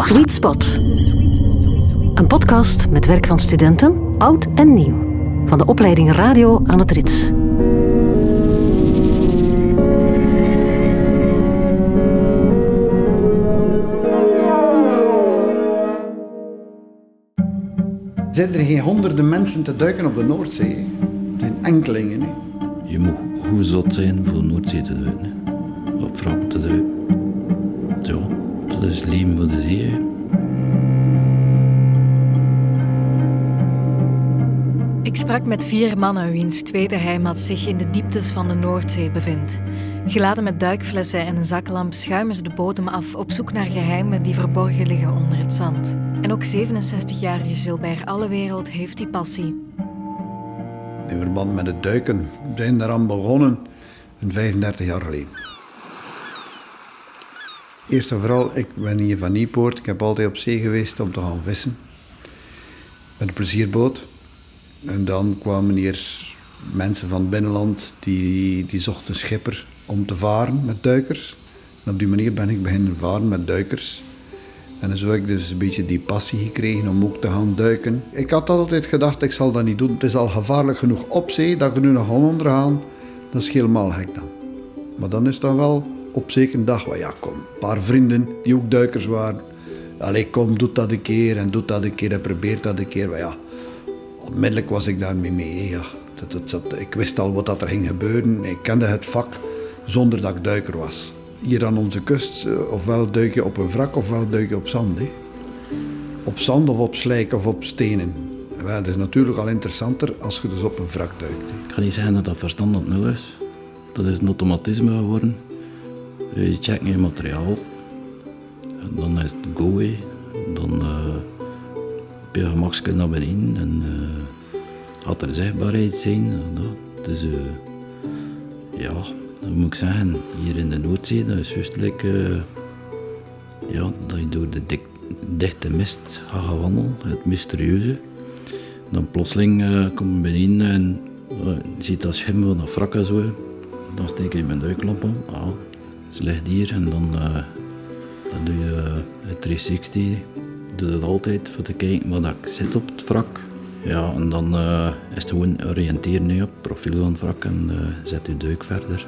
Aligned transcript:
Sweet 0.00 0.32
Spot. 0.32 0.78
Een 2.14 2.26
podcast 2.26 2.88
met 2.90 3.06
werk 3.06 3.26
van 3.26 3.38
studenten, 3.38 4.14
oud 4.18 4.46
en 4.54 4.72
nieuw. 4.72 4.94
Van 5.46 5.58
de 5.58 5.66
opleiding 5.66 6.12
Radio 6.12 6.62
aan 6.66 6.78
het 6.78 6.90
Rits. 6.90 7.26
Zijn 18.30 18.54
er 18.54 18.64
geen 18.64 18.80
honderden 18.80 19.28
mensen 19.28 19.62
te 19.62 19.76
duiken 19.76 20.06
op 20.06 20.16
de 20.16 20.24
Noordzee? 20.24 20.76
Het 21.32 21.40
zijn 21.40 21.54
enkelingen. 21.62 22.22
Hè? 22.22 22.28
Je 22.84 22.98
moet 22.98 23.48
hoe 23.50 23.64
zot 23.64 23.94
zijn 23.94 24.26
voor 24.26 24.44
Noordzee 24.44 24.82
te 24.82 25.02
duiken. 25.02 25.42
Op 26.00 26.16
te 26.48 26.60
duiken. 26.60 27.19
Dat 28.80 28.88
is 28.88 29.04
leven 29.04 29.36
voor 29.36 29.48
de 29.48 29.60
zee. 29.60 29.90
hè. 29.90 30.08
Ik 35.02 35.16
sprak 35.16 35.46
met 35.46 35.64
vier 35.64 35.98
mannen 35.98 36.30
wiens 36.30 36.62
tweede 36.62 36.96
heimat 36.96 37.40
zich 37.40 37.66
in 37.66 37.76
de 37.76 37.90
dieptes 37.90 38.30
van 38.30 38.48
de 38.48 38.54
Noordzee 38.54 39.10
bevindt. 39.10 39.60
Geladen 40.06 40.44
met 40.44 40.60
duikflessen 40.60 41.20
en 41.26 41.36
een 41.36 41.44
zaklamp 41.44 41.92
schuimen 41.92 42.34
ze 42.34 42.42
de 42.42 42.52
bodem 42.54 42.88
af 42.88 43.14
op 43.14 43.30
zoek 43.30 43.52
naar 43.52 43.66
geheimen 43.66 44.22
die 44.22 44.34
verborgen 44.34 44.86
liggen 44.86 45.12
onder 45.12 45.38
het 45.38 45.54
zand. 45.54 45.96
En 46.20 46.32
ook 46.32 46.44
67-jarige 46.44 47.54
Gilbert 47.54 48.06
Allewereld 48.06 48.68
heeft 48.68 48.96
die 48.96 49.08
passie. 49.08 49.64
In 51.08 51.18
verband 51.18 51.54
met 51.54 51.66
het 51.66 51.82
duiken 51.82 52.28
zijn 52.54 52.78
we 52.78 52.84
eraan 52.84 53.06
begonnen 53.06 53.58
een 54.20 54.32
35 54.32 54.86
jaar 54.86 55.00
geleden. 55.00 55.49
Eerst 57.90 58.12
en 58.12 58.18
vooral, 58.18 58.50
ik 58.54 58.66
ben 58.74 58.98
hier 58.98 59.18
van 59.18 59.32
Nieuwpoort. 59.32 59.78
Ik 59.78 59.86
heb 59.86 60.02
altijd 60.02 60.28
op 60.28 60.36
zee 60.36 60.60
geweest 60.60 61.00
om 61.00 61.12
te 61.12 61.20
gaan 61.20 61.40
vissen. 61.44 61.76
Met 63.18 63.28
een 63.28 63.34
plezierboot. 63.34 64.06
En 64.84 65.04
dan 65.04 65.36
kwamen 65.40 65.74
hier 65.74 66.18
mensen 66.72 67.08
van 67.08 67.20
het 67.20 67.30
binnenland 67.30 67.94
die, 67.98 68.66
die 68.66 68.80
zochten 68.80 69.14
schipper 69.14 69.66
om 69.86 70.06
te 70.06 70.16
varen 70.16 70.64
met 70.64 70.82
duikers. 70.82 71.36
En 71.84 71.92
op 71.92 71.98
die 71.98 72.08
manier 72.08 72.32
ben 72.32 72.48
ik 72.48 72.62
beginnen 72.62 72.96
varen 72.96 73.28
met 73.28 73.46
duikers. 73.46 74.02
En 74.80 74.98
zo 74.98 75.10
heb 75.10 75.20
ik 75.20 75.26
dus 75.26 75.50
een 75.50 75.58
beetje 75.58 75.86
die 75.86 76.00
passie 76.00 76.38
gekregen 76.38 76.88
om 76.88 77.04
ook 77.04 77.20
te 77.20 77.28
gaan 77.28 77.54
duiken. 77.56 78.02
Ik 78.12 78.30
had 78.30 78.50
altijd 78.50 78.86
gedacht, 78.86 79.22
ik 79.22 79.32
zal 79.32 79.52
dat 79.52 79.64
niet 79.64 79.78
doen. 79.78 79.92
Het 79.92 80.02
is 80.02 80.16
al 80.16 80.28
gevaarlijk 80.28 80.78
genoeg 80.78 81.04
op 81.08 81.30
zee, 81.30 81.56
dat 81.56 81.70
ik 81.70 81.76
er 81.76 81.82
nu 81.82 81.90
nog 81.90 82.08
aan 82.08 82.14
onder 82.14 82.46
ga. 82.46 82.72
Dat 83.32 83.42
is 83.42 83.50
helemaal 83.50 83.90
gek 83.90 84.14
dan. 84.14 84.28
Maar 84.96 85.08
dan 85.08 85.26
is 85.26 85.40
dan 85.40 85.56
wel 85.56 85.98
op 86.12 86.30
een 86.34 86.64
dag, 86.64 86.98
ja 86.98 87.14
kom, 87.20 87.32
een 87.32 87.58
paar 87.60 87.80
vrienden 87.80 88.28
die 88.42 88.54
ook 88.54 88.70
duikers 88.70 89.06
waren. 89.06 89.40
Allee 89.98 90.30
kom, 90.30 90.58
doe 90.58 90.72
dat 90.72 90.92
een 90.92 91.02
keer 91.02 91.36
en 91.36 91.50
doe 91.50 91.64
dat 91.64 91.84
een 91.84 91.94
keer 91.94 92.12
en 92.12 92.20
probeer 92.20 92.60
dat 92.60 92.78
een 92.78 92.88
keer. 92.88 93.16
Ja, 93.16 93.36
onmiddellijk 94.18 94.70
was 94.70 94.86
ik 94.86 94.98
daarmee 94.98 95.32
mee. 95.32 95.68
Ja. 95.68 95.82
Dat, 96.28 96.78
ik 96.78 96.94
wist 96.94 97.18
al 97.18 97.32
wat 97.32 97.46
dat 97.46 97.62
er 97.62 97.68
ging 97.68 97.86
gebeuren. 97.86 98.44
Ik 98.44 98.58
kende 98.62 98.84
het 98.84 99.04
vak 99.04 99.28
zonder 99.84 100.20
dat 100.20 100.36
ik 100.36 100.44
duiker 100.44 100.78
was. 100.78 101.12
Hier 101.40 101.66
aan 101.66 101.76
onze 101.78 102.02
kust, 102.02 102.44
eh, 102.46 102.72
ofwel 102.72 103.10
duik 103.10 103.34
je 103.34 103.44
op 103.44 103.56
een 103.56 103.70
wrak 103.70 103.96
ofwel 103.96 104.28
duik 104.28 104.48
je 104.48 104.56
op 104.56 104.68
zand. 104.68 104.98
hè. 104.98 105.10
Op 106.24 106.38
zand 106.38 106.68
of 106.68 106.78
op 106.78 106.94
slijk 106.94 107.32
of 107.32 107.46
op 107.46 107.64
stenen. 107.64 108.12
Ja, 108.66 108.76
dat 108.76 108.86
is 108.86 108.96
natuurlijk 108.96 109.38
al 109.38 109.48
interessanter 109.48 110.14
als 110.20 110.40
je 110.40 110.48
dus 110.48 110.62
op 110.62 110.78
een 110.78 110.88
wrak 110.92 111.10
duikt. 111.18 111.42
Ik 111.66 111.74
ga 111.74 111.80
niet 111.80 111.94
zeggen 111.94 112.14
dat 112.14 112.24
dat 112.24 112.36
verstand 112.36 112.76
op 112.76 112.88
nul 112.88 113.08
is. 113.08 113.36
Dat 113.92 114.06
is 114.06 114.18
een 114.18 114.26
automatisme 114.26 114.90
geworden. 114.90 115.36
Je 116.34 116.56
checkt 116.60 116.86
je 116.86 116.98
materiaal. 116.98 117.58
En 118.62 118.90
dan 118.96 119.20
is 119.20 119.30
het 119.30 119.46
go. 119.54 119.80
Dan 120.54 120.80
eh 120.80 121.14
op 122.28 122.36
je 122.36 122.46
gemakje 122.46 122.92
naar 122.92 123.08
beneden. 123.08 123.56
En 123.56 123.82
eh 123.84 124.20
gaat 125.04 125.22
er 125.22 125.34
zichtbaarheid 125.34 125.94
zijn. 125.94 126.32
dat. 126.54 127.04
Dus 127.06 127.22
eh, 127.22 127.30
ja, 128.80 128.92
dan 129.40 129.52
moet 129.52 129.66
ik 129.66 129.74
zeggen, 129.74 130.16
hier 130.42 130.56
in 130.56 130.70
de 130.70 130.78
Noordzee, 130.78 131.24
dat 131.24 131.38
is 131.38 131.52
juist 131.52 131.76
like, 131.76 132.08
eh, 132.08 132.40
ja, 133.74 133.92
dat 134.06 134.18
je 134.18 134.28
door 134.28 134.50
de 134.50 134.78
dichte 135.36 135.70
mist 135.70 136.20
gaat 136.26 136.44
gaan 136.44 136.60
wandelen, 136.60 136.96
het 137.04 137.24
mysterieuze. 137.24 137.98
Dan 138.90 139.10
plotseling 139.10 139.62
eh 139.62 139.86
kom 139.94 140.22
beneden 140.22 140.70
en 140.70 141.00
eh, 141.28 141.46
je 141.76 141.84
ziet 141.84 142.02
dat 142.02 142.14
schim 142.14 142.42
van 142.42 142.84
dat 142.92 143.06
zo. 143.06 143.22
Dan 143.94 144.08
steek 144.08 144.32
je 144.32 144.44
mijn 144.44 144.58
duiklamp 144.58 145.04
aan. 145.04 145.16
Ah, 145.32 145.48
ze 146.10 146.22
ligt 146.22 146.46
hier 146.46 146.72
en 146.72 146.90
dan, 146.90 147.08
eh, 147.14 147.42
doe 148.44 148.58
je 148.58 148.76
eh, 148.76 149.28
het 149.28 149.42
360. 149.42 150.18
Doe 150.76 150.90
dat 150.90 151.02
altijd 151.02 151.50
voor 151.54 151.64
te 151.64 151.72
kijken 151.72 152.08
wat 152.10 152.24
ik 152.24 152.46
zit 152.48 152.74
op 152.74 152.88
het 152.88 153.08
wrak. 153.08 153.40
Ja, 153.82 154.12
en 154.14 154.28
dan 154.28 154.54
eh, 154.54 154.88
is 155.14 155.22
het 155.22 155.30
gewoon 155.30 155.64
oriënteren 155.66 156.28
hè, 156.28 156.42
op 156.42 156.50
het 156.52 156.62
profiel 156.62 157.02
van 157.02 157.12
het 157.12 157.20
wrak 157.20 157.44
en 157.44 157.70
eh, 157.70 157.76
zet 158.02 158.26
je 158.26 158.36
duik 158.36 158.64
verder. 158.64 159.06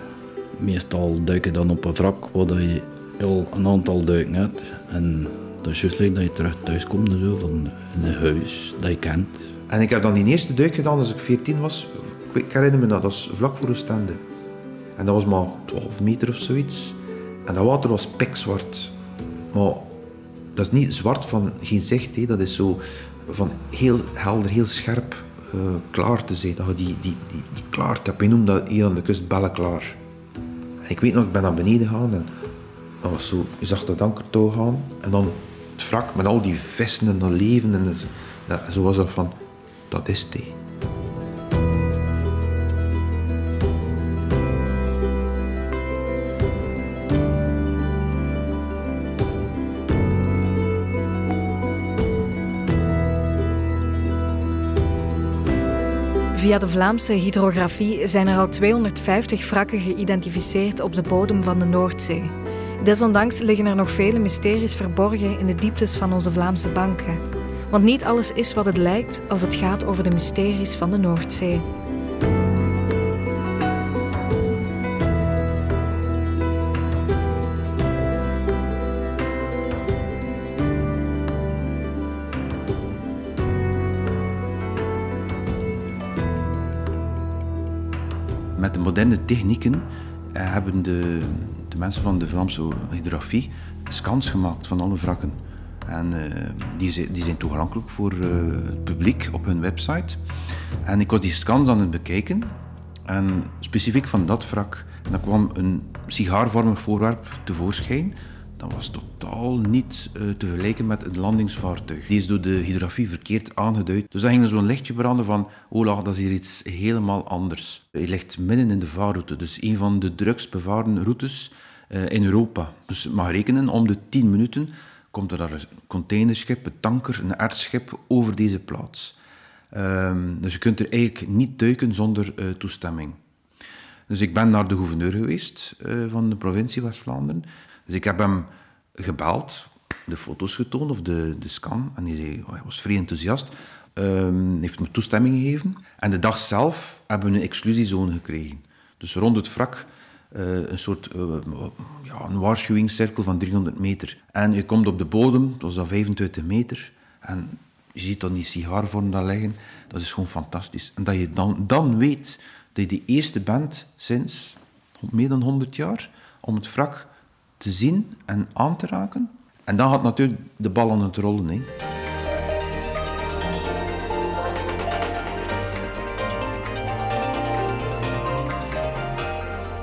Meestal 0.57 1.21
duik 1.25 1.45
je 1.45 1.51
dan 1.51 1.71
op 1.71 1.85
een 1.85 1.95
wrak 1.95 2.27
waar 2.33 2.61
je 2.61 2.81
al 3.23 3.49
een 3.55 3.67
aantal 3.67 4.05
duiken 4.05 4.35
hebt. 4.35 4.63
En 4.89 5.27
dat 5.63 5.73
is 5.73 5.81
juist 5.81 5.99
like 5.99 6.13
dat 6.13 6.23
je 6.23 6.33
terug 6.33 6.57
thuis 6.63 6.87
komt 6.87 7.09
en 7.09 7.21
zo, 7.21 7.39
van 7.39 7.51
in 8.01 8.09
een 8.09 8.15
huis 8.15 8.75
dat 8.81 8.91
je 8.91 8.99
kent. 8.99 9.51
En 9.67 9.81
ik 9.81 9.91
heb 9.91 10.03
dan 10.03 10.13
die 10.13 10.25
eerste 10.25 10.55
duik 10.55 10.75
gedaan 10.75 10.99
als 10.99 11.11
ik 11.11 11.19
14 11.19 11.61
was. 11.61 11.87
Ik, 12.33 12.53
herinner 12.53 12.81
me 12.81 12.87
dat, 12.87 13.03
dat 13.03 13.11
was 13.11 13.31
vlak 13.37 13.57
voor 13.57 13.69
Oostende. 13.69 14.13
En 14.97 15.07
dat 15.07 15.15
was 15.15 15.25
maar 15.25 15.47
12 15.65 16.01
meter 16.01 16.29
of 16.29 16.37
zoiets. 16.37 16.95
En 17.45 17.55
dat 17.55 17.65
water 17.65 17.91
was 17.91 18.07
pikzwart. 18.07 18.91
Maar 19.53 19.73
dat 20.55 20.67
is 20.67 20.73
niet 20.73 20.95
zwart 20.95 21.25
van 21.25 21.53
geen 21.61 21.81
zicht, 21.81 22.17
hè. 22.17 22.27
dat 22.27 22.41
is 22.41 22.55
zo 22.55 22.81
van 23.29 23.51
heel 23.71 23.99
helder, 24.13 24.51
heel 24.51 24.67
scherp 24.67 25.15
eh, 25.53 25.61
klaar 25.91 26.25
te 26.25 26.35
zijn. 26.35 26.55
Dat 26.55 26.67
je 26.67 26.75
die, 26.75 26.97
die, 27.01 27.17
die, 27.27 27.43
die 27.53 27.63
klaart 27.71 28.07
hebt. 28.07 28.29
Noemt 28.29 28.47
dat 28.47 28.69
hier 28.69 28.85
aan 28.85 28.95
de 28.95 29.03
kust 29.03 29.29
bellen 29.29 29.53
klaar. 29.53 29.97
En 30.83 30.91
ik 30.91 31.01
weet 31.01 31.15
nog, 31.15 31.25
ik 31.25 31.33
ben 31.33 31.43
naar 31.43 31.55
beneden 31.55 31.87
gegaan 31.87 32.15
en 32.15 32.27
dat 33.01 33.11
was 33.11 33.29
zo, 33.29 33.45
je 33.59 33.67
zag 33.67 33.85
dat 33.85 34.03
ankertouw 34.03 34.49
gaan 34.49 34.85
en 35.01 35.11
dan 35.11 35.33
het 35.73 35.89
wrak 35.89 36.15
met 36.15 36.27
al 36.27 36.41
die 36.41 36.55
vissen 36.55 37.09
en 37.09 37.19
dat 37.19 37.31
leven. 37.31 37.75
En 37.75 37.97
zo 38.73 38.83
was 38.83 38.97
dat 38.97 39.11
van, 39.11 39.33
dat 39.89 40.09
is 40.09 40.23
het. 40.23 40.43
Via 56.53 56.61
de 56.61 56.69
Vlaamse 56.69 57.13
hydrografie 57.13 58.07
zijn 58.07 58.29
er 58.29 58.39
al 58.39 58.49
250 58.49 59.51
wrakken 59.51 59.81
geïdentificeerd 59.81 60.81
op 60.81 60.95
de 60.95 61.03
bodem 61.03 61.43
van 61.43 61.59
de 61.59 61.65
Noordzee. 61.65 62.31
Desondanks 62.85 63.39
liggen 63.39 63.67
er 63.67 63.75
nog 63.75 63.91
vele 63.91 64.19
mysteries 64.19 64.75
verborgen 64.75 65.39
in 65.39 65.47
de 65.47 65.55
dieptes 65.55 65.97
van 65.97 66.13
onze 66.13 66.31
Vlaamse 66.31 66.69
banken. 66.69 67.19
Want 67.71 67.85
niet 67.85 68.05
alles 68.05 68.33
is 68.33 68.55
wat 68.55 68.65
het 68.65 68.77
lijkt 68.77 69.21
als 69.29 69.41
het 69.41 69.55
gaat 69.55 69.85
over 69.85 70.05
de 70.05 70.11
mysteries 70.11 70.75
van 70.75 70.91
de 70.91 70.99
Noordzee. 70.99 71.61
Met 88.73 88.81
de 88.81 88.91
moderne 88.91 89.25
technieken 89.25 89.75
eh, 90.33 90.53
hebben 90.53 90.83
de, 90.83 91.21
de 91.69 91.79
mensen 91.79 92.03
van 92.03 92.19
de 92.19 92.29
Vlaamse 92.29 92.69
hydrografie 92.91 93.51
scans 93.89 94.31
gemaakt 94.31 94.67
van 94.67 94.81
alle 94.81 94.97
wrakken. 94.97 95.33
En 95.87 96.25
eh, 96.25 96.51
die, 96.77 97.11
die 97.11 97.25
zijn 97.25 97.37
toegankelijk 97.37 97.89
voor 97.89 98.13
eh, 98.13 98.29
het 98.67 98.85
publiek 98.85 99.29
op 99.33 99.45
hun 99.45 99.61
website. 99.61 100.17
En 100.85 101.01
ik 101.01 101.11
was 101.11 101.21
die 101.21 101.33
scans 101.33 101.69
aan 101.69 101.81
het 101.81 101.91
bekijken. 101.91 102.43
En 103.05 103.45
specifiek 103.61 104.07
van 104.07 104.27
dat 104.27 104.51
wrak, 104.51 104.85
dan 105.11 105.21
kwam 105.21 105.51
een 105.55 105.83
sigaarvormig 106.07 106.81
voorwerp 106.81 107.29
tevoorschijn. 107.45 108.15
Dat 108.63 108.73
was 108.73 108.89
totaal 108.91 109.59
niet 109.59 110.11
eh, 110.13 110.21
te 110.37 110.47
vergelijken 110.47 110.87
met 110.87 111.05
een 111.05 111.21
landingsvaartuig. 111.21 112.07
Die 112.07 112.19
is 112.19 112.27
door 112.27 112.41
de 112.41 112.51
hydrografie 112.51 113.09
verkeerd 113.09 113.57
aangeduid. 113.57 114.05
Dus 114.11 114.23
dan 114.23 114.31
ging 114.31 114.43
er 114.43 114.49
zo'n 114.49 114.67
lichtje 114.67 114.93
branden 114.93 115.25
van, 115.25 115.49
Ola, 115.69 116.03
dat 116.03 116.15
is 116.15 116.21
hier 116.21 116.33
iets 116.33 116.63
helemaal 116.65 117.29
anders. 117.29 117.89
Hij 117.91 118.07
ligt 118.07 118.39
midden 118.39 118.71
in 118.71 118.79
de 118.79 118.87
vaarroute, 118.87 119.37
dus 119.37 119.63
een 119.63 119.77
van 119.77 119.99
de 119.99 120.15
drukst 120.15 120.51
bevaarde 120.51 121.03
routes 121.03 121.53
eh, 121.89 122.09
in 122.09 122.25
Europa. 122.25 122.73
Dus 122.87 123.09
mag 123.09 123.31
rekenen, 123.31 123.69
om 123.69 123.87
de 123.87 123.97
10 124.09 124.31
minuten 124.31 124.69
komt 125.11 125.33
er 125.33 125.39
daar 125.39 125.53
een 125.53 125.61
containerschip, 125.87 126.67
een 126.67 126.81
tanker, 126.81 127.21
een 127.23 127.37
ertschip 127.37 127.99
over 128.09 128.37
deze 128.37 128.61
plaats. 128.61 129.19
Ehm, 129.71 130.41
dus 130.41 130.53
je 130.53 130.59
kunt 130.59 130.81
er 130.81 130.93
eigenlijk 130.93 131.29
niet 131.29 131.59
duiken 131.59 131.95
zonder 131.95 132.33
eh, 132.37 132.47
toestemming. 132.51 133.15
Dus 134.07 134.21
ik 134.21 134.35
ben 134.35 134.51
naar 134.51 134.69
de 134.69 134.77
gouverneur 134.77 135.13
geweest 135.13 135.77
van 136.11 136.31
de 136.31 136.37
provincie 136.37 136.83
West-Vlaanderen. 136.83 137.45
Dus 137.85 137.95
ik 137.95 138.05
heb 138.05 138.19
hem 138.19 138.47
gebeld. 138.95 139.69
de 140.07 140.17
foto's 140.17 140.55
getoond 140.55 140.91
of 140.91 141.03
de, 141.03 141.39
de 141.39 141.49
scan. 141.49 141.93
En 141.95 142.05
die 142.05 142.17
zei, 142.17 142.43
oh, 142.47 142.53
hij 142.53 142.63
was 142.65 142.81
vrij 142.81 142.97
enthousiast. 142.97 143.49
Um, 143.95 144.61
heeft 144.61 144.81
me 144.81 144.91
toestemming 144.91 145.35
gegeven. 145.35 145.77
En 145.99 146.11
de 146.11 146.19
dag 146.19 146.39
zelf 146.39 147.03
hebben 147.07 147.33
we 147.33 147.39
een 147.39 147.45
exclusiezone 147.45 148.13
gekregen. 148.13 148.65
Dus 148.97 149.15
rond 149.15 149.37
het 149.37 149.55
wrak 149.55 149.87
uh, 150.37 150.69
een 150.69 150.79
soort 150.79 151.09
uh, 151.17 151.37
ja, 152.03 152.25
een 152.29 152.39
waarschuwingscirkel 152.39 153.23
van 153.23 153.39
300 153.39 153.79
meter. 153.79 154.19
En 154.33 154.53
je 154.53 154.65
komt 154.65 154.87
op 154.87 154.99
de 154.99 155.05
bodem, 155.05 155.53
dat 155.53 155.63
was 155.63 155.75
dan 155.75 155.87
25 155.87 156.45
meter. 156.45 156.93
En 157.21 157.59
je 157.93 158.01
ziet 158.01 158.21
dan 158.21 158.33
die 158.33 158.45
sigaarvorm 158.45 159.11
daar 159.11 159.25
liggen. 159.25 159.57
Dat 159.89 160.01
is 160.01 160.13
gewoon 160.13 160.29
fantastisch. 160.29 160.93
En 160.95 161.05
dat 161.05 161.15
je 161.15 161.33
dan, 161.33 161.65
dan 161.67 161.97
weet 161.97 162.39
dat 162.73 162.91
je 162.91 162.97
de 162.97 163.03
eerste 163.07 163.41
bent 163.41 163.87
sinds 163.97 164.57
meer 165.11 165.29
dan 165.29 165.43
100 165.43 165.77
jaar 165.77 166.11
om 166.41 166.55
het 166.55 166.73
wrak 166.73 167.07
te 167.63 167.71
zien 167.71 168.17
en 168.25 168.49
aan 168.53 168.77
te 168.77 168.87
raken. 168.87 169.31
En 169.65 169.77
dan 169.77 169.91
gaat 169.91 170.03
natuurlijk 170.03 170.41
de 170.57 170.71
bal 170.71 170.91
aan 170.91 171.03
het 171.03 171.17
rollen. 171.17 171.49
Hè. 171.49 171.61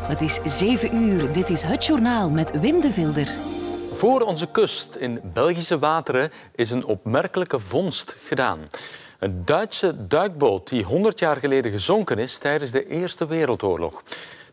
Het 0.08 0.22
is 0.22 0.40
7 0.58 0.96
uur. 0.96 1.34
Dit 1.34 1.50
is 1.50 1.62
het 1.62 1.86
journaal 1.86 2.30
met 2.30 2.60
Wim 2.60 2.82
de 2.82 2.90
Vilder. 2.90 3.28
Voor 3.92 4.22
onze 4.22 4.48
kust 4.48 4.96
in 4.96 5.20
Belgische 5.34 5.80
wateren 5.80 6.32
is 6.56 6.72
een 6.72 6.86
opmerkelijke 6.86 7.60
vondst 7.60 8.16
gedaan. 8.24 8.58
Een 9.20 9.42
Duitse 9.46 10.08
duikboot 10.08 10.70
die 10.70 10.84
100 10.84 11.20
jaar 11.20 11.38
geleden 11.38 11.72
gezonken 11.72 12.18
is 12.18 12.38
tijdens 12.38 12.72
de 12.72 12.88
Eerste 12.88 13.28
Wereldoorlog. 13.28 14.04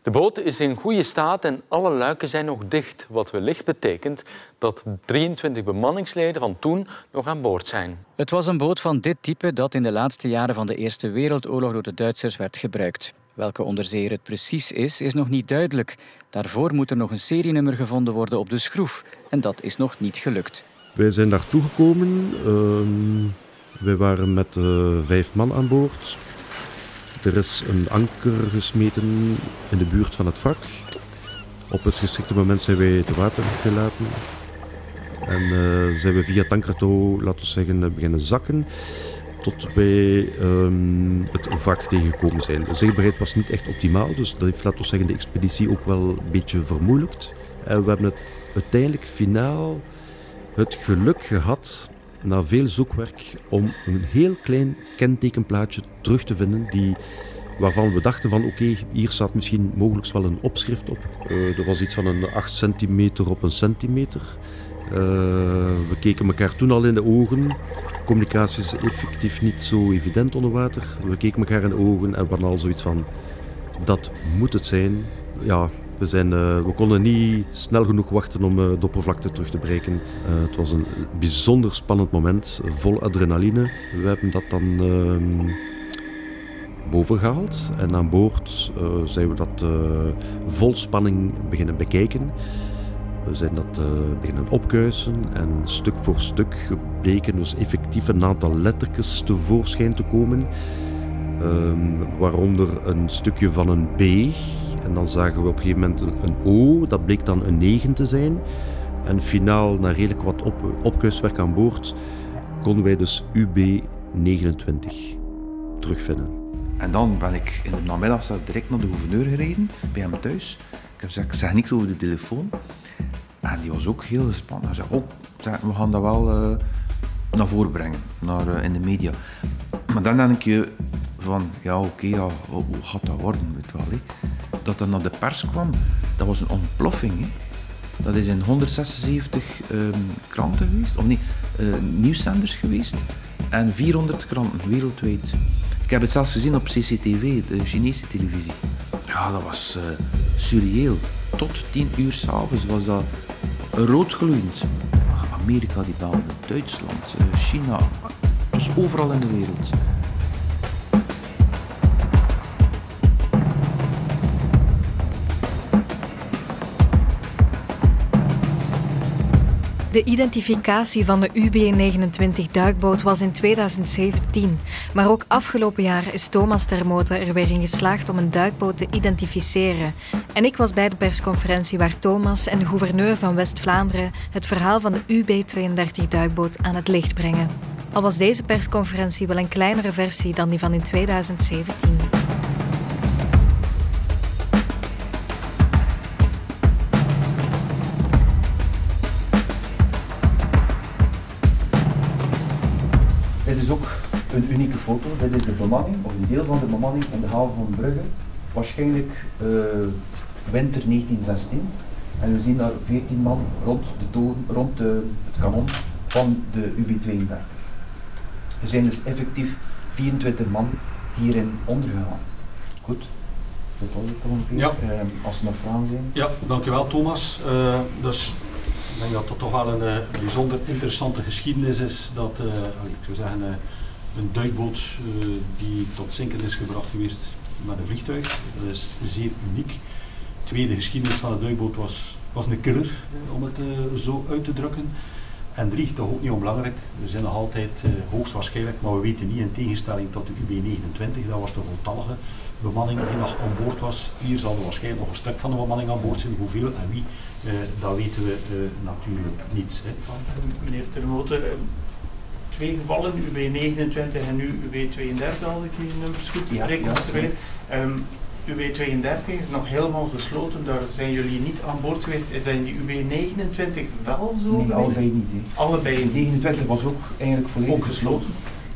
De 0.07 0.13
boot 0.13 0.39
is 0.39 0.59
in 0.59 0.75
goede 0.75 1.03
staat 1.03 1.45
en 1.45 1.61
alle 1.67 1.89
luiken 1.89 2.27
zijn 2.27 2.45
nog 2.45 2.67
dicht, 2.67 3.05
wat 3.09 3.31
wellicht 3.31 3.65
betekent 3.65 4.23
dat 4.57 4.83
23 5.05 5.63
bemanningsleden 5.63 6.41
van 6.41 6.59
toen 6.59 6.87
nog 7.11 7.27
aan 7.27 7.41
boord 7.41 7.65
zijn. 7.65 8.05
Het 8.15 8.29
was 8.29 8.47
een 8.47 8.57
boot 8.57 8.79
van 8.79 8.99
dit 8.99 9.17
type 9.21 9.53
dat 9.53 9.73
in 9.73 9.83
de 9.83 9.91
laatste 9.91 10.29
jaren 10.29 10.55
van 10.55 10.67
de 10.67 10.75
Eerste 10.75 11.09
Wereldoorlog 11.09 11.73
door 11.73 11.81
de 11.81 11.93
Duitsers 11.93 12.37
werd 12.37 12.57
gebruikt. 12.57 13.13
Welke 13.33 13.63
onderzeeër 13.63 14.11
het 14.11 14.23
precies 14.23 14.71
is, 14.71 15.01
is 15.01 15.13
nog 15.13 15.29
niet 15.29 15.47
duidelijk. 15.47 15.95
Daarvoor 16.29 16.73
moet 16.73 16.91
er 16.91 16.97
nog 16.97 17.11
een 17.11 17.19
serienummer 17.19 17.73
gevonden 17.73 18.13
worden 18.13 18.39
op 18.39 18.49
de 18.49 18.57
schroef. 18.57 19.03
En 19.29 19.41
dat 19.41 19.63
is 19.63 19.77
nog 19.77 19.99
niet 19.99 20.17
gelukt. 20.17 20.63
Wij 20.93 21.11
zijn 21.11 21.29
daar 21.29 21.47
toegekomen. 21.49 22.33
Uh, 22.45 23.85
wij 23.85 23.95
waren 23.95 24.33
met 24.33 24.55
uh, 24.55 24.97
vijf 25.05 25.33
man 25.33 25.53
aan 25.53 25.67
boord. 25.67 26.17
Er 27.27 27.37
is 27.37 27.63
een 27.67 27.89
anker 27.89 28.49
gesmeten 28.49 29.37
in 29.69 29.77
de 29.77 29.85
buurt 29.85 30.15
van 30.15 30.25
het 30.25 30.37
vak. 30.37 30.57
Op 31.71 31.83
het 31.83 31.95
geschikte 31.95 32.33
moment 32.33 32.61
zijn 32.61 32.77
wij 32.77 33.01
te 33.01 33.13
water 33.13 33.43
gelaten. 33.61 34.05
En 35.27 35.41
uh, 35.41 35.95
zijn 35.95 36.13
we 36.13 36.23
via 36.23 36.43
het 36.43 36.51
ankertouw, 36.51 37.21
laten 37.21 37.45
zeggen, 37.45 37.93
beginnen 37.93 38.19
zakken 38.19 38.65
tot 39.41 39.73
wij 39.73 40.29
um, 40.41 41.27
het 41.31 41.47
vak 41.49 41.81
tegengekomen 41.81 42.41
zijn. 42.41 42.63
De 42.63 42.73
zichtbaarheid 42.73 43.17
was 43.17 43.35
niet 43.35 43.49
echt 43.49 43.67
optimaal, 43.67 44.15
dus 44.15 44.31
dat 44.31 44.41
heeft, 44.41 44.63
laten 44.63 44.85
zeggen, 44.85 45.07
de 45.07 45.13
expeditie 45.13 45.69
ook 45.69 45.85
wel 45.85 46.01
een 46.01 46.31
beetje 46.31 46.65
vermoeilijkt. 46.65 47.33
En 47.63 47.83
we 47.83 47.87
hebben 47.87 48.05
het 48.05 48.33
uiteindelijk 48.53 49.05
finaal 49.05 49.81
het 50.53 50.77
geluk 50.81 51.23
gehad, 51.23 51.89
na 52.27 52.43
veel 52.43 52.67
zoekwerk, 52.67 53.33
om 53.49 53.63
een 53.85 54.01
heel 54.11 54.35
klein 54.43 54.77
kentekenplaatje 54.97 55.81
terug 56.01 56.23
te 56.23 56.35
vinden 56.35 56.67
die 56.69 56.95
waarvan 57.59 57.93
we 57.93 58.01
dachten 58.01 58.29
van 58.29 58.43
oké, 58.43 58.75
hier 58.91 59.09
staat 59.09 59.33
misschien 59.33 59.71
mogelijk 59.75 60.11
wel 60.11 60.23
een 60.23 60.37
opschrift 60.41 60.89
op. 60.89 60.97
Uh, 61.27 61.59
er 61.59 61.65
was 61.65 61.81
iets 61.81 61.93
van 61.93 62.05
een 62.05 62.31
8 62.33 62.53
centimeter 62.53 63.29
op 63.29 63.43
een 63.43 63.51
centimeter. 63.51 64.21
Uh, 64.91 64.97
we 65.89 65.95
keken 65.99 66.25
elkaar 66.25 66.55
toen 66.55 66.71
al 66.71 66.83
in 66.83 66.93
de 66.93 67.05
ogen. 67.05 67.55
Communicatie 68.05 68.63
is 68.63 68.75
effectief 68.75 69.41
niet 69.41 69.61
zo 69.61 69.91
evident 69.91 70.35
onder 70.35 70.51
water. 70.51 70.97
We 71.03 71.17
keken 71.17 71.39
elkaar 71.39 71.63
in 71.63 71.69
de 71.69 71.77
ogen 71.77 72.15
en 72.15 72.23
we 72.23 72.29
hadden 72.29 72.49
al 72.49 72.57
zoiets 72.57 72.81
van: 72.81 73.05
dat 73.83 74.11
moet 74.37 74.53
het 74.53 74.65
zijn. 74.65 75.05
Ja, 75.41 75.69
we, 75.97 76.05
zijn, 76.05 76.31
uh, 76.31 76.65
we 76.65 76.73
konden 76.75 77.01
niet 77.01 77.45
snel 77.51 77.85
genoeg 77.85 78.09
wachten 78.09 78.43
om 78.43 78.59
uh, 78.59 78.65
de 78.79 78.85
oppervlakte 78.85 79.31
terug 79.31 79.49
te 79.49 79.57
breken. 79.57 79.93
Uh, 79.93 80.47
het 80.47 80.55
was 80.55 80.71
een 80.71 80.85
bijzonder 81.19 81.75
spannend 81.75 82.11
moment, 82.11 82.61
vol 82.65 83.01
adrenaline. 83.01 83.69
We 84.01 84.07
hebben 84.07 84.31
dat 84.31 84.43
dan 84.49 84.63
ehm, 84.79 85.51
boven 86.89 87.19
gehaald 87.19 87.69
en 87.77 87.95
aan 87.95 88.09
boord 88.09 88.71
zijn 89.05 89.29
we 89.29 89.35
dat 89.35 89.65
vol 90.45 90.75
spanning 90.75 91.33
beginnen 91.49 91.77
bekijken. 91.77 92.31
We 93.25 93.33
zijn 93.33 93.55
dat 93.55 93.81
beginnen 94.21 94.49
opkuisen 94.49 95.13
en 95.33 95.49
stuk 95.63 95.93
voor 96.01 96.19
stuk 96.19 96.55
bleken 97.01 97.35
dus 97.35 97.55
effectief 97.55 98.07
een 98.07 98.23
aantal 98.23 98.57
lettertjes 98.57 99.21
tevoorschijn 99.21 99.93
te 99.93 100.03
komen. 100.03 100.47
Um, 101.41 101.97
waaronder 102.19 102.67
een 102.85 103.09
stukje 103.09 103.49
van 103.51 103.69
een 103.69 103.87
B. 103.95 104.33
En 104.87 104.93
dan 104.93 105.07
zagen 105.07 105.41
we 105.41 105.47
op 105.47 105.55
een 105.55 105.61
gegeven 105.61 105.79
moment 105.79 106.01
een, 106.01 106.35
O, 106.43 106.87
dat 106.87 107.05
bleek 107.05 107.25
dan 107.25 107.45
een 107.45 107.57
9 107.57 107.93
te 107.93 108.05
zijn. 108.05 108.39
En 109.05 109.21
finaal, 109.21 109.77
na 109.77 109.91
redelijk 109.91 110.21
wat 110.21 110.41
op, 110.41 110.63
opkuiswerk 110.83 111.39
aan 111.39 111.53
boord, 111.53 111.95
konden 112.61 112.83
wij 112.83 112.95
dus 112.95 113.23
UB29 113.33 114.87
terugvinden. 115.79 116.29
En 116.77 116.91
dan 116.91 117.17
ben 117.17 117.33
ik 117.33 117.61
in 117.63 117.71
de 117.71 117.81
namiddag 117.81 118.43
direct 118.43 118.69
naar 118.69 118.79
de 118.79 118.87
gouverneur 118.87 119.25
gereden, 119.25 119.69
bij 119.93 120.01
hem 120.01 120.19
thuis. 120.19 120.57
Ik 120.71 121.01
heb 121.01 121.09
gezegd, 121.09 121.27
ik 121.27 121.33
zeg 121.33 121.53
niks 121.53 121.71
over 121.71 121.87
de 121.87 121.97
telefoon. 121.97 122.49
En 123.39 123.59
die 123.61 123.71
was 123.71 123.87
ook 123.87 124.03
heel 124.03 124.25
gespannen. 124.25 124.67
Hij 124.67 124.75
zei, 124.75 124.87
oh, 124.89 125.03
we 125.61 125.73
gaan 125.73 125.91
dat 125.91 126.01
wel 126.01 126.51
uh, 126.51 126.57
naar 127.31 127.47
voren 127.47 127.71
brengen, 127.71 127.99
naar, 128.19 128.47
uh, 128.47 128.63
in 128.63 128.73
de 128.73 128.79
media. 128.79 129.11
Maar 129.93 130.03
dan 130.03 130.17
denk 130.17 130.41
je 130.41 130.71
van, 131.27 131.49
ja 131.61 131.79
oké, 131.79 132.07
ja, 132.07 132.27
hoe, 132.49 132.63
gaat 132.81 133.05
dat 133.05 133.21
worden, 133.21 133.55
weet 133.55 133.71
wel. 133.71 133.99
Dat 134.63 134.77
dat 134.77 134.87
naar 134.87 135.03
de 135.03 135.11
pers 135.19 135.45
kwam, 135.51 135.69
dat 136.15 136.27
was 136.27 136.39
een 136.39 136.49
ontploffing. 136.49 137.19
Hè? 137.19 137.27
Dat 138.03 138.15
is 138.15 138.27
in 138.27 138.41
176 138.41 139.61
um, 139.71 139.91
ehm, 139.91 139.99
kranten 140.27 140.67
geweest, 140.67 140.97
of 140.97 141.05
nee, 141.05 141.19
uh, 141.59 141.75
nieuwszenders 141.97 142.55
geweest. 142.55 142.95
En 143.49 143.73
400 143.73 144.27
kranten 144.27 144.69
wereldwijd. 144.69 145.33
Ik 145.83 145.89
heb 145.89 146.01
het 146.01 146.11
zelfs 146.11 146.31
gezien 146.31 146.55
op 146.55 146.63
CCTV, 146.63 147.41
de 147.47 147.65
Chinese 147.65 148.07
televisie. 148.07 148.51
Ja, 149.05 149.31
dat 149.31 149.43
was 149.43 149.77
surreëel. 150.35 150.97
Tot 151.37 151.63
10 151.69 151.89
uur 151.97 152.11
s'avonds 152.11 152.65
was 152.65 152.85
dat 152.85 153.03
roodgloeiend. 153.71 154.63
Amerika 155.47 155.81
die 155.81 155.93
belde, 155.97 156.21
Duitsland, 156.47 157.15
eh, 157.17 157.39
China, 157.39 157.79
dus 158.49 158.69
overal 158.75 159.11
in 159.11 159.19
de 159.19 159.27
wereld. 159.27 159.69
De 169.91 170.03
identificatie 170.03 171.05
van 171.05 171.19
de 171.19 171.29
UB-29-duikboot 171.33 173.01
was 173.01 173.21
in 173.21 173.31
2017. 173.31 174.59
Maar 174.93 175.09
ook 175.09 175.25
afgelopen 175.27 175.83
jaar 175.83 176.13
is 176.13 176.27
Thomas 176.27 176.65
Termote 176.65 177.15
er 177.15 177.33
weer 177.33 177.49
in 177.49 177.61
geslaagd 177.61 178.09
om 178.09 178.17
een 178.17 178.31
duikboot 178.31 178.77
te 178.77 178.87
identificeren. 178.91 179.93
En 180.33 180.45
ik 180.45 180.57
was 180.57 180.73
bij 180.73 180.89
de 180.89 180.95
persconferentie 180.95 181.77
waar 181.77 181.99
Thomas 181.99 182.47
en 182.47 182.59
de 182.59 182.65
gouverneur 182.65 183.17
van 183.17 183.35
West-Vlaanderen 183.35 184.11
het 184.31 184.45
verhaal 184.45 184.79
van 184.79 184.93
de 184.93 185.01
UB-32-duikboot 185.07 186.57
aan 186.61 186.75
het 186.75 186.87
licht 186.87 187.13
brengen. 187.13 187.47
Al 187.93 188.01
was 188.01 188.17
deze 188.17 188.43
persconferentie 188.43 189.27
wel 189.27 189.37
een 189.37 189.47
kleinere 189.47 189.91
versie 189.91 190.33
dan 190.33 190.49
die 190.49 190.59
van 190.59 190.73
in 190.73 190.83
2017. 190.83 192.26
Foto. 204.87 205.07
Dit 205.19 205.35
is 205.35 205.45
de 205.45 205.51
bemanning, 205.51 205.95
of 206.01 206.11
een 206.11 206.27
deel 206.27 206.45
van 206.45 206.59
de 206.59 206.65
bemanning 206.65 207.05
in 207.11 207.21
de 207.21 207.27
haven 207.27 207.55
van 207.55 207.73
Brugge. 207.75 208.01
Waarschijnlijk 208.53 209.11
uh, 209.41 209.47
winter 210.51 210.81
1916. 210.85 211.69
En 212.19 212.35
we 212.35 212.41
zien 212.41 212.57
daar 212.57 212.71
14 212.85 213.17
man 213.17 213.45
rond, 213.65 213.83
de 213.83 214.09
toren, 214.09 214.45
rond 214.47 214.77
de, 214.77 215.07
het 215.25 215.41
kanon 215.41 215.65
van 216.07 216.43
de 216.51 216.73
UB-32. 216.77 217.31
Er 218.61 218.69
zijn 218.69 218.83
dus 218.83 219.03
effectief 219.03 219.55
24 219.93 220.47
man 220.47 220.69
hierin 221.15 221.51
ondergegaan. 221.65 222.19
Goed. 222.81 223.05
Dat 223.79 223.89
was 223.93 224.03
het 224.09 224.31
ongeveer. 224.31 224.57
Ja. 224.57 224.71
Uh, 224.83 225.25
als 225.25 225.39
er 225.39 225.45
nog 225.45 225.55
vragen 225.61 225.87
zijn. 225.87 226.09
Ja, 226.13 226.29
dankjewel 226.45 226.87
Thomas. 226.87 227.39
Uh, 227.47 227.79
dus 228.01 228.33
ik 228.93 228.99
denk 228.99 229.13
dat 229.13 229.29
het 229.29 229.39
toch 229.39 229.51
wel 229.51 229.67
een 229.67 229.97
uh, 229.97 230.21
bijzonder 230.21 230.59
interessante 230.65 231.21
geschiedenis 231.21 231.79
is. 231.79 232.11
Dat, 232.13 232.39
ik 232.85 233.03
zou 233.05 233.15
zeggen, 233.15 233.59
een 234.17 234.29
duikboot 234.31 234.77
uh, 234.77 235.25
die 235.57 235.87
tot 235.95 236.13
zinken 236.13 236.41
is 236.41 236.55
gebracht 236.55 236.89
geweest 236.89 237.35
met 237.65 237.77
een 237.79 237.85
vliegtuig. 237.85 238.39
Dat 238.59 238.69
is 238.69 238.89
zeer 239.03 239.31
uniek. 239.51 239.67
De 239.67 240.53
tweede 240.53 240.75
geschiedenis 240.75 241.17
van 241.17 241.33
de 241.33 241.39
duikboot 241.39 241.75
was, 241.75 242.17
was 242.33 242.45
een 242.45 242.61
killer, 242.61 242.89
om 243.33 243.43
het 243.43 243.59
uh, 243.59 243.97
zo 243.97 244.25
uit 244.29 244.43
te 244.43 244.53
drukken. 244.53 244.89
En 245.53 245.69
drie, 245.69 245.93
toch 245.93 246.09
ook 246.09 246.21
niet 246.21 246.31
onbelangrijk, 246.31 246.75
we 247.01 247.09
zijn 247.09 247.23
nog 247.23 247.33
altijd 247.33 247.81
uh, 247.85 247.91
hoogstwaarschijnlijk, 248.09 248.81
maar 248.81 248.95
we 248.95 249.01
weten 249.01 249.27
niet 249.27 249.37
in 249.37 249.51
tegenstelling 249.51 250.11
tot 250.11 250.27
de 250.27 250.33
UB29, 250.33 251.29
dat 251.29 251.39
was 251.39 251.53
de 251.53 251.61
voltallige 251.61 252.15
bemanning 252.61 252.99
die 253.07 253.17
nog 253.17 253.35
aan 253.41 253.65
boord 253.65 253.79
was. 253.79 254.11
Hier 254.23 254.39
zal 254.39 254.55
er 254.55 254.63
waarschijnlijk 254.63 255.01
nog 255.01 255.09
een 255.09 255.15
stuk 255.15 255.39
van 255.39 255.51
de 255.51 255.57
bemanning 255.57 255.89
aan 255.89 256.01
boord 256.01 256.19
zijn. 256.19 256.35
Hoeveel 256.37 256.67
en 256.67 256.89
wie, 256.91 257.03
dat 257.79 257.95
weten 257.95 258.25
we 258.25 258.69
natuurlijk 258.83 259.41
niet. 259.51 259.81
Hè. 259.85 259.91
Meneer 260.63 260.89
Termote, 260.89 261.55
twee 262.57 262.77
gevallen, 262.81 263.13
UB29 263.13 264.27
en 264.27 264.35
nu 264.35 264.59
UB32, 264.69 265.45
als 265.45 265.63
ik 265.63 265.71
die 265.79 265.91
nummers 266.01 266.29
goed 266.29 266.49
ja, 266.49 266.65
reconstrueer. 266.65 267.31
Ja. 267.69 267.81
Um, 267.81 268.05
UB32 268.47 269.25
is 269.25 269.49
nog 269.51 269.67
helemaal 269.67 270.09
gesloten, 270.13 270.65
daar 270.65 270.81
zijn 270.95 271.11
jullie 271.11 271.39
niet 271.39 271.61
aan 271.67 271.77
boord 271.81 272.03
geweest. 272.03 272.29
Is 272.31 272.43
dat 272.43 272.53
in 272.53 272.63
die 272.63 272.75
UB29 272.75 273.79
wel 274.03 274.35
zo 274.43 274.51
Nee, 274.51 274.73
allebei 274.73 275.05
niet. 275.05 275.27
He. 275.31 275.61
Allebei 275.61 275.97
niet. 275.97 276.13
29 276.13 276.65
was 276.65 276.83
ook 276.83 277.01
eigenlijk 277.17 277.49
volledig 277.49 277.75
ook 277.75 277.85
gesloten. 277.85 278.29